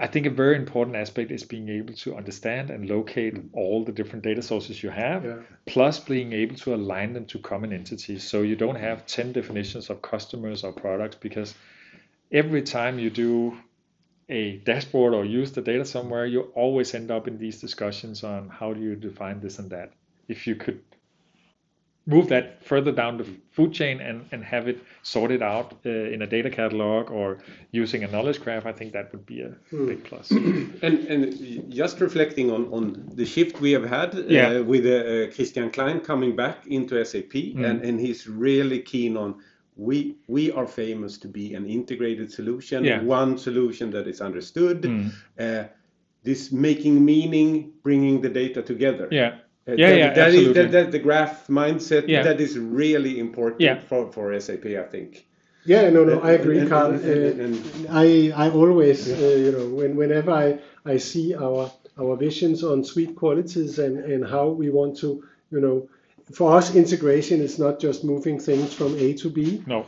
[0.00, 3.90] I think a very important aspect is being able to understand and locate all the
[3.90, 5.38] different data sources you have, Yeah.
[5.66, 8.22] plus being able to align them to common entities.
[8.22, 11.52] So you don't have 10 definitions of customers or products because
[12.30, 13.58] every time you do
[14.28, 18.48] a dashboard or use the data somewhere, you always end up in these discussions on
[18.48, 19.92] how do you define this and that.
[20.28, 20.80] If you could
[22.14, 26.22] move that further down the food chain and, and have it sorted out uh, in
[26.22, 27.38] a data catalog or
[27.70, 29.50] using a knowledge graph, I think that would be a
[29.90, 30.30] big plus.
[30.86, 32.82] And, and just reflecting on, on
[33.20, 37.34] the shift we have had uh, with uh, Christian Klein coming back into SAP,
[37.66, 39.30] and, and he's really keen on
[39.76, 43.02] we we are famous to be an integrated solution, Yeah.
[43.20, 44.78] one solution that is understood.
[45.38, 45.64] Uh,
[46.24, 49.06] this making meaning, bringing the data together.
[49.12, 49.32] yeah.
[49.76, 50.62] Yeah, that, yeah, that is absolutely.
[50.62, 52.22] that, that the graph mindset Yeah.
[52.22, 53.80] that is really important Yeah.
[53.80, 55.26] for, for SAP, I think.
[55.64, 56.92] Yeah, no, no, I agree, And- Carl.
[56.92, 57.56] and-
[57.88, 62.62] Uh, I I always, uh, you know, when, whenever I, I see our our visions
[62.62, 65.08] on suite qualities and, and how we want to,
[65.50, 65.88] you know,
[66.32, 69.62] for us integration is not just moving things from A to B.
[69.66, 69.80] No.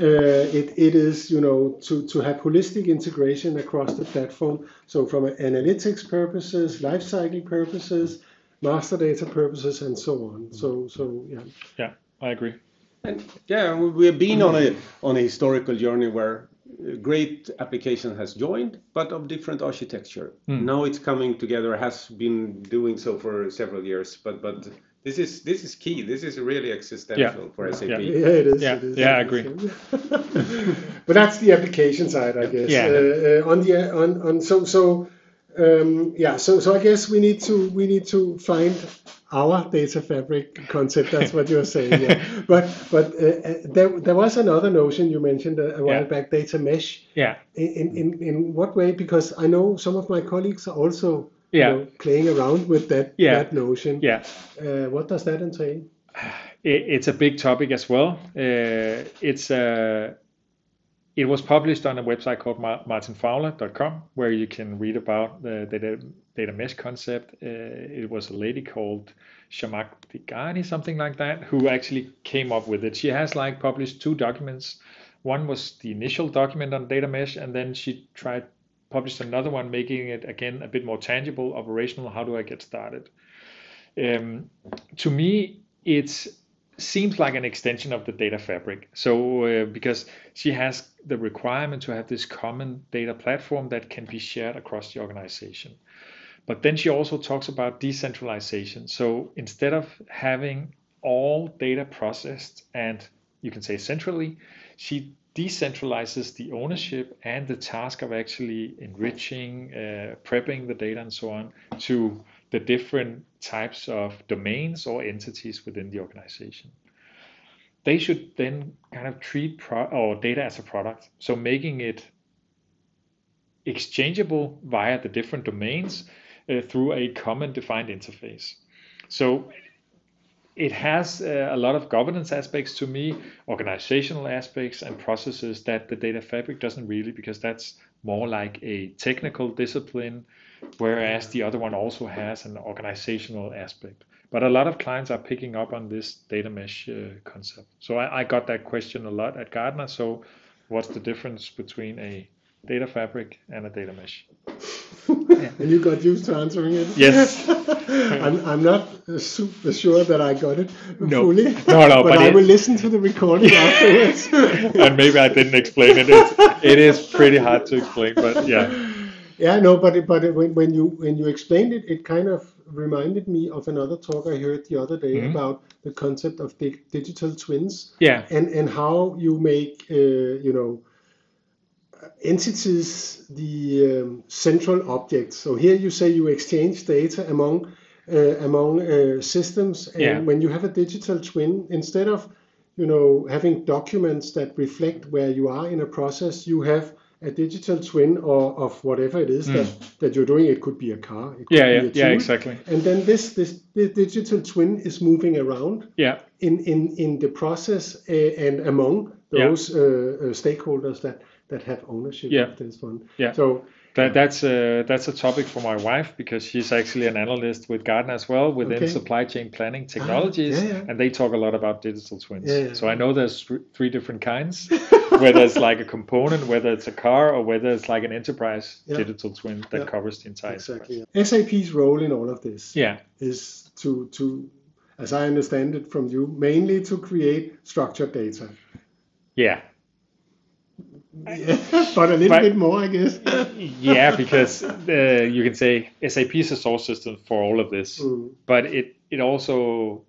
[0.00, 4.68] Uh, it, it is, you know, to, to have holistic integration across the platform.
[4.86, 8.22] So from analytics purposes, lifecycle purposes,
[8.62, 10.52] master data purposes, and so on.
[10.52, 11.42] So so yeah.
[11.78, 11.90] Yeah,
[12.20, 12.54] I agree.
[13.04, 16.48] And yeah, we- we have been on a on a historical journey where
[16.80, 20.32] uh, great application has joined, but of different architecture.
[20.46, 21.76] Now it's coming together.
[21.76, 24.68] Has been doing so for several years, but but
[25.04, 26.02] this is this is key.
[26.02, 27.88] This is really existential for SAP.
[27.88, 27.98] Yeah.
[27.98, 28.62] Yeah, it is.
[28.62, 29.42] Yeah, it is, yeah, I agree.
[31.06, 32.70] but that's the application side, I guess.
[32.70, 32.86] Yeah.
[32.86, 35.08] Uh, uh, on the on on so so
[35.58, 36.36] um, yeah.
[36.36, 38.74] So so I guess we need to we need to find
[39.32, 41.10] our data fabric concept.
[41.10, 42.00] That's what you're saying.
[42.00, 42.22] Yeah.
[42.48, 46.08] but but uh, uh, there there was another notion you mentioned a, a while Yeah.
[46.08, 47.02] back, data mesh.
[47.14, 47.36] Yeah.
[47.54, 48.92] In, in in what way?
[48.92, 51.68] Because I know some of my colleagues are also you Yeah.
[51.72, 53.34] know, playing around with that Yeah.
[53.38, 54.00] that notion.
[54.02, 54.22] Yeah.
[54.60, 55.82] Uh, what does that entail?
[56.64, 58.18] It, it's a big topic as well.
[58.36, 60.14] Uh, it's uh,
[61.16, 65.66] it was published on a website called ma- martinfowler.com where you can read about the
[65.70, 65.98] data,
[66.36, 67.34] data mesh concept.
[67.42, 67.48] Uh,
[68.02, 69.14] it was a lady called
[69.50, 72.94] Zhamak Dehghani, something like that, who actually came up with it.
[72.94, 74.76] She has like published two documents.
[75.22, 78.44] One was the initial document on data mesh, and then she tried
[78.90, 82.10] published another one, making it again a bit more tangible, operational.
[82.10, 83.08] How do I get started?
[83.98, 84.50] Um,
[84.98, 86.28] to me, it
[86.78, 88.88] seems like an extension of the data fabric.
[88.94, 94.04] So, uh, because she has the requirement to have this common data platform that can
[94.04, 95.74] be shared across the organization.
[96.46, 98.88] But then she also talks about decentralization.
[98.88, 103.06] So, instead of having all data processed and
[103.40, 104.38] you can say centrally,
[104.76, 111.12] she decentralizes the ownership and the task of actually enriching, uh, prepping the data, and
[111.12, 116.70] so on to the different types of domains or entities within the organization.
[117.84, 122.04] They should then kind of treat pro- or data as a product, so making it
[123.64, 126.04] exchangeable via the different domains
[126.48, 128.54] uh, through a common defined interface.
[129.08, 129.52] So
[130.56, 133.14] it has uh, a lot of governance aspects to me,
[133.46, 138.88] organizational aspects and processes that the data fabric doesn't really, because that's more like a
[138.96, 140.24] technical discipline,
[140.78, 144.04] whereas the other one also has an organizational aspect.
[144.30, 147.68] But a lot of clients are picking up on this data mesh uh, concept.
[147.80, 149.86] So I, I got that question a lot at Gartner.
[149.88, 150.24] So
[150.68, 152.28] what's the difference between a
[152.66, 154.26] data fabric and a data mesh?
[155.58, 156.88] And you got used to answering it?
[156.96, 157.48] Yes.
[157.88, 161.22] I'm, I'm not uh, super sure that I got it No.
[161.22, 161.52] fully.
[161.68, 164.28] No, no, but, but I it- will listen to the recording afterwards.
[164.74, 166.06] and maybe I didn't explain it.
[166.08, 168.85] It's, it is pretty hard to explain, but yeah.
[169.38, 172.28] Yeah, no, but it, but it, when, when you when you explained it, it kind
[172.28, 175.30] of reminded me of another talk I heard the other day Mhm.
[175.30, 179.94] about the concept of di- digital twins Yeah, and and how you make uh,
[180.46, 180.80] you know
[182.22, 185.36] entities the um, central objects.
[185.36, 187.72] So here you say you exchange data among
[188.12, 190.18] uh, among uh, systems, and Yeah.
[190.20, 192.28] when you have a digital twin, instead of
[192.76, 197.30] you know having documents that reflect where you are in a process, you have a
[197.30, 199.66] digital twin or of whatever it is that,
[200.00, 200.46] that you're doing.
[200.46, 201.32] It could be a car.
[201.40, 201.60] It could Mm.
[201.60, 202.56] yeah, be yeah, a yeah, exactly.
[202.66, 207.28] And then this this the digital twin is moving around Yeah, in in in the
[207.28, 209.48] process uh, and among Yeah.
[209.48, 212.48] those uh, uh, stakeholders that that have ownership Yeah.
[212.52, 213.00] of this one.
[213.18, 213.32] Yeah.
[213.34, 213.64] So
[213.96, 217.82] that, that's a that's a topic for my wife because she's actually an analyst with
[217.82, 218.86] Gartner as well within Okay.
[218.86, 220.84] supply chain planning ah, technologies, yeah, yeah.
[220.88, 222.48] and they talk a lot about digital twins.
[222.48, 222.74] Yeah.
[222.74, 224.68] So I know there's th- three different kinds,
[225.10, 228.82] whether it's like a component, whether it's a car, or whether it's like an enterprise
[228.86, 231.04] digital twin that covers the entire exactly.
[231.14, 234.48] SAP's role in all of this Yeah, is to to
[234.98, 238.48] as I understand it from you, mainly to create structured data.
[239.34, 239.60] Yeah,
[241.94, 243.18] but a little But- bit more, I guess.
[243.80, 244.14] yeah.
[244.14, 248.00] Because uh, you can say SAP is a source system for all of this.
[248.00, 250.02] Mm, but it it also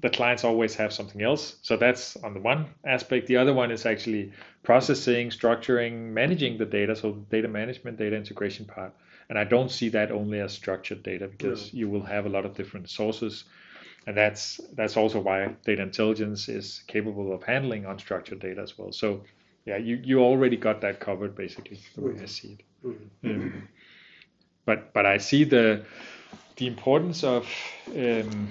[0.00, 3.70] the clients always have something else so that's on the one aspect the other one
[3.70, 4.32] is actually
[4.62, 8.92] processing structuring managing the data so the data management data integration part
[9.28, 12.44] and i don't see that only as structured data because you will have a lot
[12.44, 13.44] of different sources
[14.06, 18.92] and that's that's also why data intelligence is capable of handling unstructured data as well
[18.92, 19.22] so
[19.66, 22.64] yeah you you already got that covered basically the way i see it
[23.24, 23.68] um,
[24.66, 25.84] but but I see the
[26.56, 27.48] the importance of
[27.94, 28.48] um,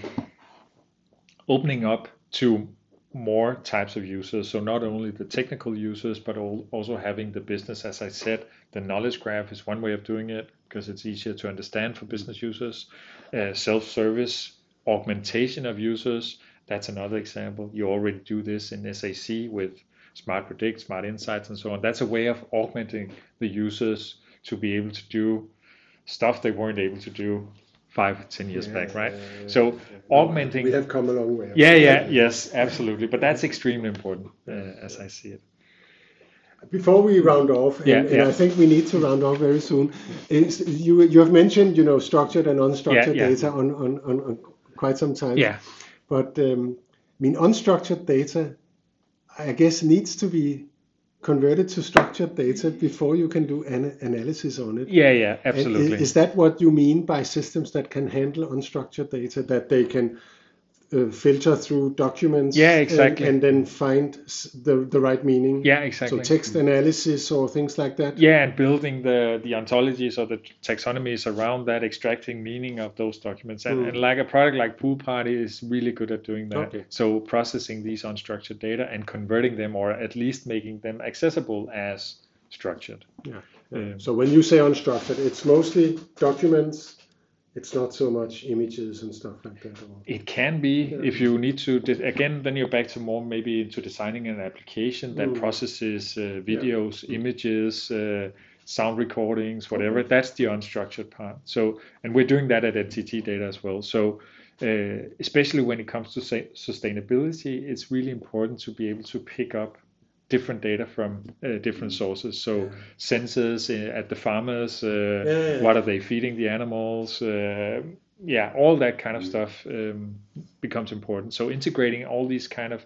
[1.47, 2.67] opening up to
[3.13, 4.49] more types of users.
[4.49, 7.85] So not only the technical users, but al- also having the business.
[7.85, 11.33] As I said, the knowledge graph is one way of doing it because it's easier
[11.33, 12.87] to understand for business users.
[13.33, 14.53] Uh, self-service
[14.87, 16.39] augmentation of users.
[16.67, 17.69] That's another example.
[17.73, 19.79] You already do this in SAC with
[20.15, 21.81] Smart Predict, Smart Insights, and so on.
[21.81, 25.49] That's a way of augmenting the users to be able to do
[26.05, 27.47] stuff they weren't able to do
[27.89, 29.13] five, ten years back, right?
[29.47, 30.63] So augmenting.
[30.63, 31.51] We have come a long way.
[31.55, 33.07] Yeah, yeah, yes, absolutely.
[33.07, 35.41] But that's extremely important, uh, as I see it.
[36.71, 38.21] Before we round off, and, Yeah, and.
[38.23, 39.93] I think we need to round off very soon.
[40.29, 43.27] Is you you have mentioned you know structured and unstructured yeah.
[43.29, 44.39] data on, on, on, on
[44.75, 45.37] quite some time.
[45.37, 45.59] Yeah,
[46.07, 46.77] But um,
[47.19, 48.55] I mean, unstructured data,
[49.37, 50.65] I guess, needs to be
[51.21, 54.87] converted to structured data before you can do an analysis on it.
[54.89, 55.97] yeah, yeah, And absolutely.
[56.01, 59.41] Is that what you mean by systems that can handle unstructured data?
[59.43, 60.19] That they can
[60.93, 62.55] uh, filter through documents?
[62.55, 63.27] Yeah, and- exactly.
[63.27, 64.13] And, then find
[64.63, 65.63] the the right meaning.
[65.65, 66.19] Yeah, exactly.
[66.23, 68.17] So text analysis or things like that.
[68.17, 73.17] Yeah, and building the the ontologies or the taxonomies around that, extracting meaning of those
[73.19, 73.87] documents, and, Mm.
[73.89, 76.67] and like a product like Pool Party is really good at doing that.
[76.67, 76.85] Okay.
[76.89, 82.15] So processing these unstructured data and converting them, or at least making them accessible as
[82.49, 83.05] structured.
[83.25, 83.41] Yeah.
[83.73, 86.95] Um, So when you say unstructured, it's mostly documents.
[87.55, 89.81] It's not so much images and stuff like that.
[89.81, 91.77] Or, It can be if you need to.
[92.03, 95.39] Again, then you're back to more maybe into designing an application that Mm.
[95.39, 98.29] processes uh, videos, images, uh,
[98.65, 100.03] sound recordings, whatever.
[100.03, 101.37] That's the unstructured part.
[101.45, 103.81] So, and we're doing that at NTT Data as well.
[103.81, 104.19] So,
[104.61, 109.55] uh, especially when it comes to sustainability, it's really important to be able to pick
[109.55, 109.77] up
[110.35, 112.33] different data from uh, different sources.
[112.41, 112.53] So,
[112.97, 114.83] sensors uh, at the farmers.
[114.83, 115.61] Uh, yeah.
[115.65, 117.81] what are they feeding the animals uh,
[118.23, 120.15] yeah all that kind of stuff um,
[120.61, 122.81] becomes important so integrating all these kind of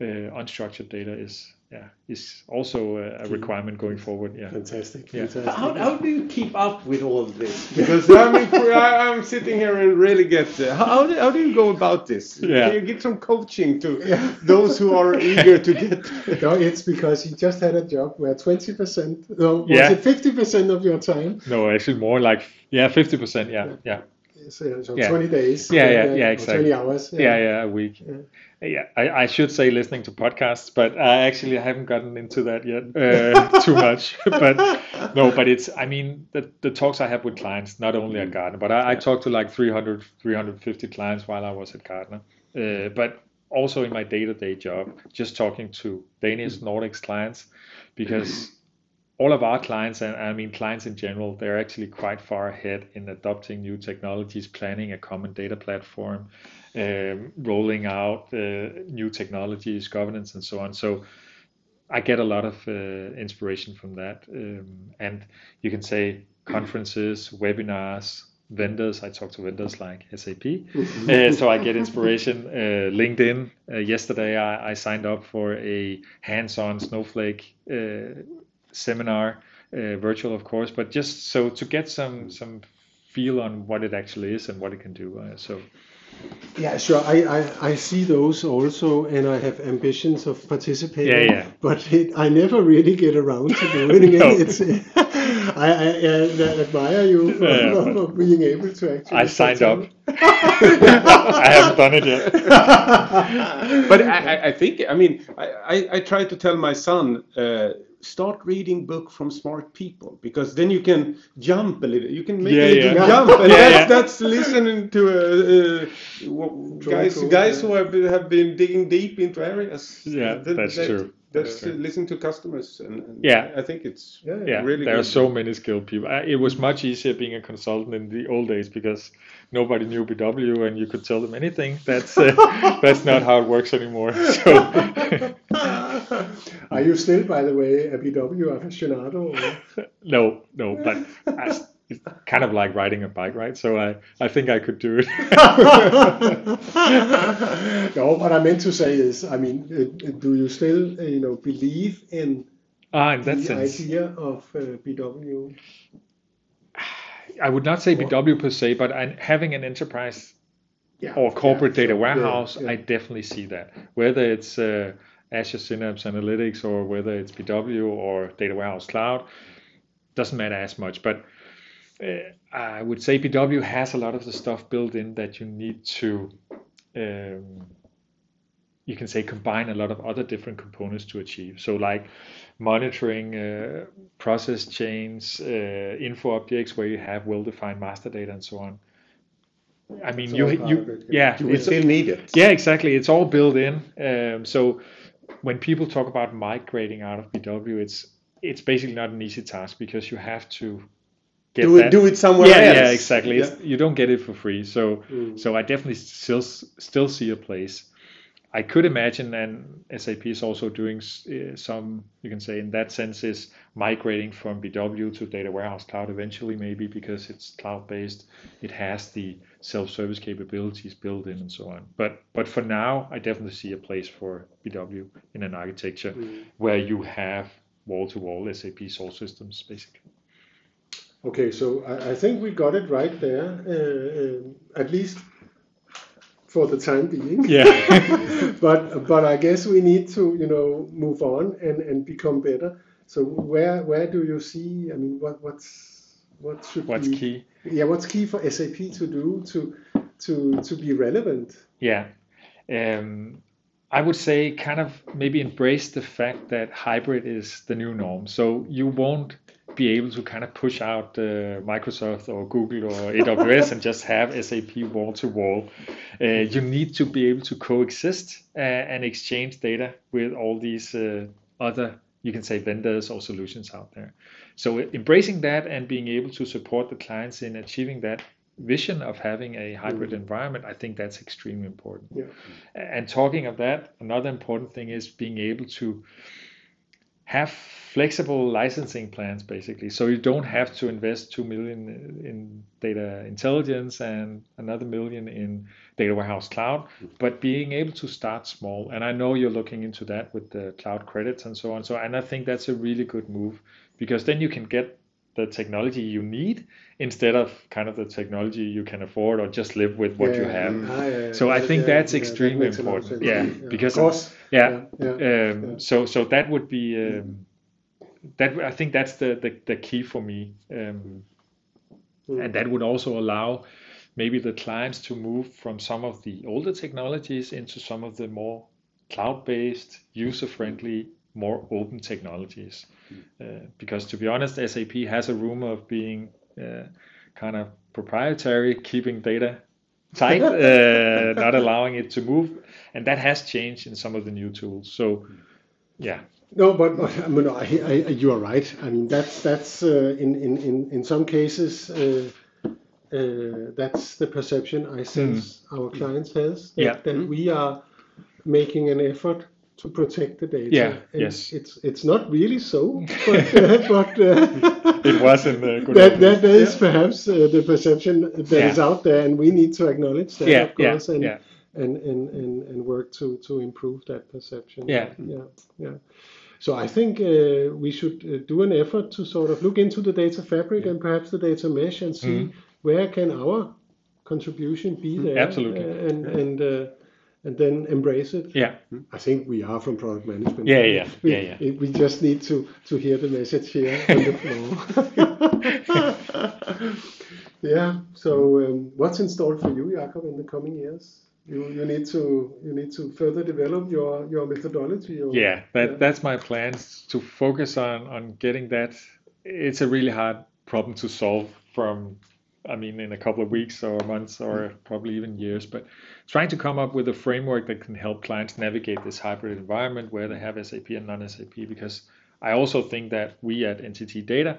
[0.00, 5.12] uh, unstructured data is yeah is also a, a requirement going forward yeah Fantastic.
[5.12, 5.26] Yeah.
[5.26, 5.54] fantastic.
[5.54, 7.54] How, how do you keep up with all this?
[7.76, 10.48] Because I mean, I- I'm sitting here and really get.
[10.60, 12.24] Uh, how, how, do, how do you go about this?
[12.42, 12.66] Yeah.
[12.68, 13.90] Can you get some coaching to
[14.52, 16.00] those who are eager to get?
[16.42, 19.92] No, it's because you just had a job where 20%, no, was Yeah.
[19.92, 21.40] it 50% of your time?
[21.48, 24.00] no actually more like yeah 50% yeah yeah
[24.48, 25.08] So, so Yeah.
[25.08, 25.70] 20 days.
[25.70, 26.70] Yeah, yeah, uh, yeah, exactly.
[26.70, 27.12] 20 hours.
[27.12, 28.02] yeah yeah a week
[28.60, 32.64] yeah I, I should say listening to podcasts but i actually haven't gotten into that
[32.64, 34.56] yet uh, too much but
[35.14, 38.30] no but it's i mean the, the talks i have with clients not only at
[38.30, 42.20] Gartner but i, I talked to like 300 350 clients while i was at Gartner
[42.56, 47.46] uh, but also in my day-to-day job just talking to danish nordics clients
[47.96, 48.52] because
[49.18, 52.86] all of our clients and i mean clients in general they're actually quite far ahead
[52.94, 56.28] in adopting new technologies planning a common data platform
[56.74, 61.04] um, rolling out uh, new technologies governance and so on so
[61.90, 62.72] i get a lot of uh,
[63.20, 64.66] inspiration from that um,
[64.98, 65.26] and
[65.60, 69.02] you can say conferences, webinars, vendors.
[69.02, 70.44] I talk to vendors like SAP,
[71.08, 72.46] uh, so I get inspiration.
[72.46, 73.50] Uh, LinkedIn.
[73.70, 78.22] Uh, yesterday, I, I, signed up for a hands-on Snowflake uh,
[78.72, 79.38] seminar,
[79.72, 82.60] uh, virtual of course, but just so to get some some
[83.12, 85.18] feel on what it actually is and what it can do.
[85.18, 85.60] Uh, so.
[86.58, 87.02] Yeah, sure.
[87.06, 91.12] I, I, I see those also, and I have ambitions of participating.
[91.30, 91.46] Yeah, yeah.
[91.62, 94.28] But it, I never really get around to doing No.
[94.28, 94.40] it.
[94.42, 94.60] It's,
[95.56, 95.88] I, I,
[96.48, 99.16] I admire you for, Yeah, for being able to actually.
[99.16, 99.84] I signed up.
[100.08, 102.32] I haven't done it yet.
[103.88, 107.24] but I, I- I think I mean I, I, I try to tell my son
[107.36, 107.70] uh,
[108.02, 112.42] start reading book from smart people because then you can jump a little you can
[112.42, 113.06] make Yeah, a little yeah.
[113.06, 113.86] jump and Yeah, that's, yeah.
[113.86, 115.86] that's listening to uh,
[116.26, 120.76] uh, guys guys who have been, have been digging deep into areas Yeah, That- that's
[120.76, 121.12] that- true.
[121.32, 123.50] That's That's uh, listen to customers and, and Yeah.
[123.56, 126.08] I think it's Yeah, yeah, really there are so many skilled people.
[126.08, 129.10] I, it was much easier being a consultant in the old days because
[129.50, 131.78] nobody knew BW and you could tell them anything.
[131.84, 134.12] That's uh, that's not how it works anymore.
[134.12, 134.52] So
[136.70, 139.34] Are you still, by the way, a BW aficionado?
[139.76, 139.86] Or?
[140.04, 141.60] no, no, but I,
[141.92, 143.56] it's kind of like riding a bike, right?
[143.56, 145.06] So I I think I could do it.
[147.96, 151.20] no, what I meant to say is, I mean, uh, do you still, uh, you
[151.20, 152.44] know, believe in
[152.92, 155.56] ah, in that the sense, idea of uh, BW?
[157.42, 160.34] I would not say BW per se, but I, having an enterprise
[161.00, 161.14] Yeah.
[161.14, 163.72] or corporate yeah, data warehouse, Yeah, I definitely see that.
[163.94, 164.92] Whether it's uh,
[165.32, 169.24] Azure Synapse Analytics or whether it's BW or Data Warehouse Cloud,
[170.14, 171.02] doesn't matter as much.
[171.02, 171.24] But
[172.02, 175.46] uh, I would say BW has a lot of the stuff built in that you
[175.46, 176.30] need to,
[176.96, 177.66] um,
[178.84, 181.60] you can say, combine a lot of other different components to achieve.
[181.60, 182.06] So like
[182.58, 183.84] monitoring uh,
[184.18, 188.78] process chains, uh, info objects where you have well-defined master data and so on.
[190.04, 192.94] I mean, you you it, yeah, you it's still need it yeah, exactly.
[192.94, 193.74] It's all built in.
[194.00, 194.80] Um, so
[195.42, 198.06] when people talk about migrating out of BW, it's
[198.40, 200.82] it's basically not an easy task because you have to
[201.54, 201.90] get do it that.
[201.90, 203.38] do it somewhere yeah, else yeah, exactly.
[203.38, 203.54] Yeah.
[203.62, 204.64] You don't get it for free.
[204.64, 205.38] So Mm.
[205.38, 207.84] so I definitely still still see a place.
[208.54, 212.92] I could imagine, and SAP is also doing uh, some, you can say, in that
[212.92, 218.26] sense, is migrating from BW to Data Warehouse Cloud eventually, maybe because it's cloud based,
[218.60, 221.86] it has the self-service capabilities built in and so on.
[221.96, 226.14] But but for now, I definitely see a place for BW in an architecture
[226.58, 227.50] where you have
[227.86, 230.10] wall-to-wall SAP source systems, basically.
[231.24, 235.18] Okay, so I, I think we got it right there, uh, um, at least
[236.48, 237.44] for the time being.
[237.44, 238.52] Yeah.
[238.60, 242.82] but but I guess we need to you know move on and, and become better.
[243.06, 244.90] So where where do you see?
[244.92, 247.44] I mean, what what's what should What's be, key?
[247.64, 249.76] Yeah, what's key for SAP to do to
[250.20, 251.56] to to be relevant?
[251.78, 252.08] Yeah.
[252.68, 253.42] Um,
[253.90, 258.26] I would say kind of maybe embrace the fact that hybrid is the new norm.
[258.26, 259.36] So you won't
[259.74, 264.04] be able to kind of push out uh, Microsoft or Google or AWS and just
[264.04, 265.68] have SAP wall to wall.
[266.20, 270.94] Uh, You need to be able to coexist uh, and exchange data with all these
[270.94, 271.26] uh,
[271.60, 274.12] other, you can say, vendors or solutions out there.
[274.56, 278.22] So embracing that and being able to support the clients in achieving that
[278.58, 282.10] vision of having a hybrid environment, I think that's extremely important.
[282.14, 282.24] Yeah.
[282.74, 286.04] And talking of that, another important thing is being able to
[287.32, 289.88] have flexible licensing plans basically.
[289.88, 291.78] So you don't have to invest 2 million
[292.30, 295.66] in data intelligence and another million in
[295.96, 298.90] data warehouse cloud but being able to start small.
[298.90, 301.84] And i know you're looking into that with the cloud credits and so on.
[301.84, 303.62] So and i think that's a really good move
[303.96, 304.98] because then you can get
[305.34, 306.66] the technology you need
[306.98, 310.44] instead of kind of the technology you can afford or just live with what you
[310.44, 312.96] have ah, yeah, yeah, so I think yeah, that's yeah, that extremely makes a lot
[312.96, 313.22] of important.
[313.62, 314.34] Yeah, because of course.
[314.50, 315.74] yeah, yeah, yeah, um, yeah.
[315.78, 317.46] so so that would be um,
[318.36, 321.24] that I think that's the the, the key for me, um,
[322.28, 322.44] Mm.
[322.44, 323.64] and that would also allow
[324.16, 328.28] maybe the clients to move from some of the older technologies into some of the
[328.28, 328.66] more
[329.10, 332.86] cloud-based, user-friendly, more open technologies.
[333.40, 333.44] Uh,
[333.78, 336.28] because to be honest, SAP has a rumor of being
[336.60, 336.84] uh,
[337.34, 339.58] kind of proprietary, keeping data
[340.14, 342.50] tight, uh, not allowing it to move,
[342.94, 344.92] and that has changed in some of the new tools.
[344.92, 345.26] So,
[345.98, 346.20] yeah,
[346.54, 348.74] No, but, but I mean, I, I, you are right.
[348.82, 352.28] I mean, that's that's uh, in, in in in some cases uh,
[353.12, 356.96] uh, that's the perception I sense our clients has that, Yeah.
[357.04, 357.82] that we are
[358.44, 359.46] making an effort
[359.76, 360.70] to protect the data.
[360.70, 361.52] Yeah, And yes.
[361.52, 366.20] It's it's not really so, but uh, but uh, It was in the good that
[366.20, 368.84] that is perhaps uh, the perception that is Yeah.
[368.86, 371.38] out there, and we need to acknowledge that, Yeah, of yeah, course, and, yeah.
[371.74, 374.88] and, and and and work to to improve that perception.
[374.88, 375.08] Yeah.
[375.18, 375.46] yeah,
[375.78, 375.96] yeah.
[376.58, 380.00] So I think uh, we should uh, do an effort to sort of look into
[380.00, 382.52] the data fabric and perhaps the data mesh and see
[382.82, 383.74] where can our
[384.24, 385.82] contribution be there, Absolutely.
[385.84, 386.86] uh, and and uh,
[387.44, 388.54] and then embrace it.
[388.54, 388.74] Yeah,
[389.12, 390.66] I think we are from product management.
[390.68, 391.70] Yeah, yeah, We, yeah, yeah.
[391.72, 396.12] We just need to to hear the message here on the floor.
[397.62, 398.00] yeah.
[398.14, 401.18] So, um, what's in store for you, Jakob, in the coming years?
[401.46, 405.20] You you need to you need to further develop your your methodology.
[405.22, 405.62] Or, yeah.
[405.72, 405.96] That Yeah.
[405.98, 408.94] that's my plans to focus on on getting that.
[409.44, 410.36] It's a really hard
[410.66, 412.16] problem to solve from.
[412.68, 415.86] I mean, in a couple of weeks or months or probably even years, but
[416.28, 420.12] trying to come up with a framework that can help clients navigate this hybrid environment
[420.12, 421.54] where they have SAP and non-SAP.
[421.68, 422.02] Because
[422.40, 424.58] I also think that we at NTT Data,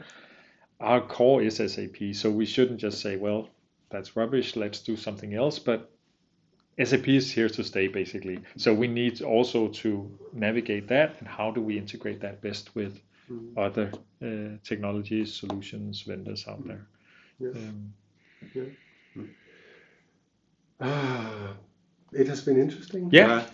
[0.79, 3.49] our core is SAP, so we shouldn't just say, well,
[3.89, 5.59] that's rubbish, let's do something else.
[5.59, 5.89] But
[6.83, 8.39] SAP is here to stay, basically.
[8.57, 12.99] So we need also to navigate that and how do we integrate that best with
[13.55, 13.91] other
[14.21, 16.87] uh, technologies, solutions, vendors out there.
[17.39, 17.49] Yeah.
[17.49, 17.93] Um,
[20.79, 21.53] Ah,
[22.11, 23.09] it has been interesting.
[23.11, 23.45] yeah,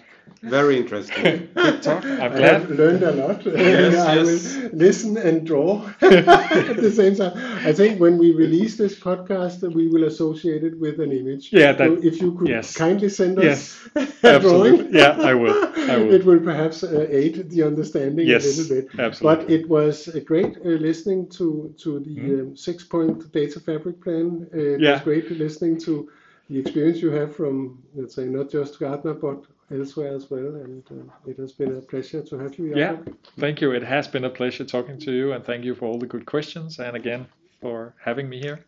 [0.41, 1.49] Very interesting.
[1.55, 2.03] good talk.
[2.05, 3.45] I'm I have learned a lot.
[3.45, 4.55] Yes, I yes.
[4.55, 7.33] will listen and draw at the same time.
[7.65, 11.51] I think when we release this podcast, we will associate it with an image.
[11.51, 12.73] Yeah, that- so if you could yes.
[12.73, 13.89] kindly send us Yes,
[14.23, 14.99] a drawing, absolutely.
[14.99, 15.57] Yeah, I will.
[15.89, 16.13] I will.
[16.13, 18.85] it will perhaps uh, aid the understanding Yes, a little bit.
[18.97, 19.45] absolutely.
[19.45, 22.39] But it was uh, great uh, listening to to the Mhm.
[22.41, 24.47] um, six-point data fabric plan.
[24.53, 24.91] Uh, it Yeah.
[24.91, 26.09] was great listening to
[26.49, 29.39] the experience you have from, let's say, not just Gartner but
[29.71, 30.55] elsewhere as well.
[30.55, 32.75] And uh, it has been a pleasure to have you.
[32.75, 32.97] Yeah,
[33.37, 33.71] thank you.
[33.71, 36.25] It has been a pleasure talking to you, and thank you for all the good
[36.25, 37.27] questions, and again
[37.61, 38.59] for having me here.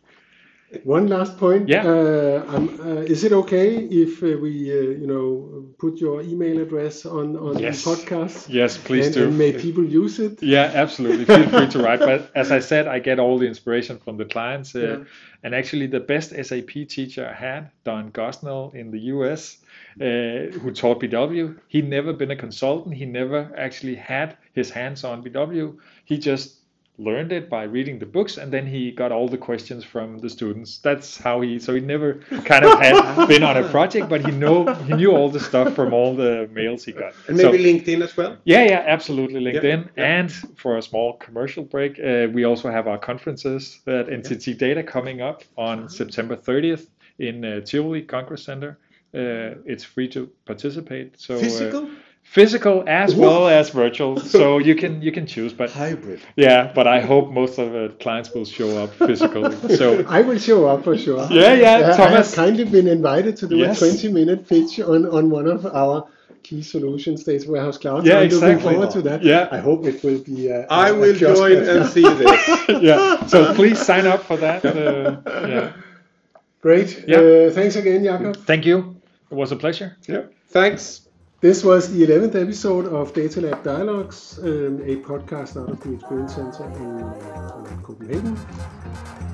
[0.83, 1.67] One last point.
[1.67, 1.83] Yeah.
[1.85, 6.59] Uh, um, uh, is it okay if uh, we, uh, you know, put your email
[6.61, 7.83] address on on Yes.
[7.83, 8.47] the podcast?
[8.49, 9.23] Yes, please and, do.
[9.27, 10.41] and may people use it?
[10.41, 11.25] Yeah, absolutely.
[11.25, 11.99] Feel free to write.
[11.99, 14.73] But as I said, I get all the inspiration from the clients.
[14.75, 15.03] Uh, Yeah.
[15.43, 19.57] And actually, the best SAP teacher I had, Don Gosnell in the US,
[19.99, 22.93] uh, who taught BW, he never been a consultant.
[22.95, 25.77] He never actually had his hands on BW.
[26.05, 26.60] He just
[27.09, 30.29] learned it by reading the books and then he got all the questions from the
[30.29, 32.09] students that's how he so he never
[32.51, 35.73] kind of had been on a project but he know he knew all the stuff
[35.73, 38.37] from all the mails he got And So- maybe LinkedIn as well.
[38.43, 39.39] yeah, yeah, absolutely.
[39.47, 39.81] LinkedIn.
[39.97, 40.03] yeah.
[40.17, 40.31] And
[40.61, 45.21] for a small commercial break, uh, we also have our conferences at NTT Data coming
[45.21, 46.87] up on September 30th
[47.19, 48.71] in uh, Tivoli Congress Center.
[49.13, 51.19] Uh, it's free to participate.
[51.19, 51.89] So uh, Physical?
[52.23, 54.17] Physical as well as virtual.
[54.19, 55.53] So you can you can choose.
[55.53, 56.21] But Hybrid.
[56.35, 59.55] yeah, but I hope most of the clients will show up physically.
[59.77, 61.27] So I will show up for sure.
[61.31, 63.81] Yeah, yeah, Thomas, I have kindly been invited to do Yes.
[63.81, 66.07] a 20 minute pitch on, on one of our
[66.43, 68.05] key solutions, Data Warehouse Cloud.
[68.05, 69.23] Yeah, I'm looking forward to that.
[69.23, 69.47] Yeah.
[69.51, 70.51] I hope it will be.
[70.51, 72.41] Uh, I a will kiosk join that- and see this.
[72.81, 74.65] yeah, so please sign up for that.
[74.65, 75.73] Uh, yeah,
[76.61, 77.03] Great.
[77.07, 77.17] Yeah.
[77.17, 78.35] Uh, thanks again, Jakob.
[78.45, 78.95] thank you.
[79.31, 79.97] It was a pleasure.
[80.07, 80.23] yeah.
[80.49, 81.01] Thanks.
[81.41, 85.93] This was the 11th episode of Data Lab Dialogues, um, a podcast out of the
[85.95, 89.30] Experience Center in, uh, in Copenhagen.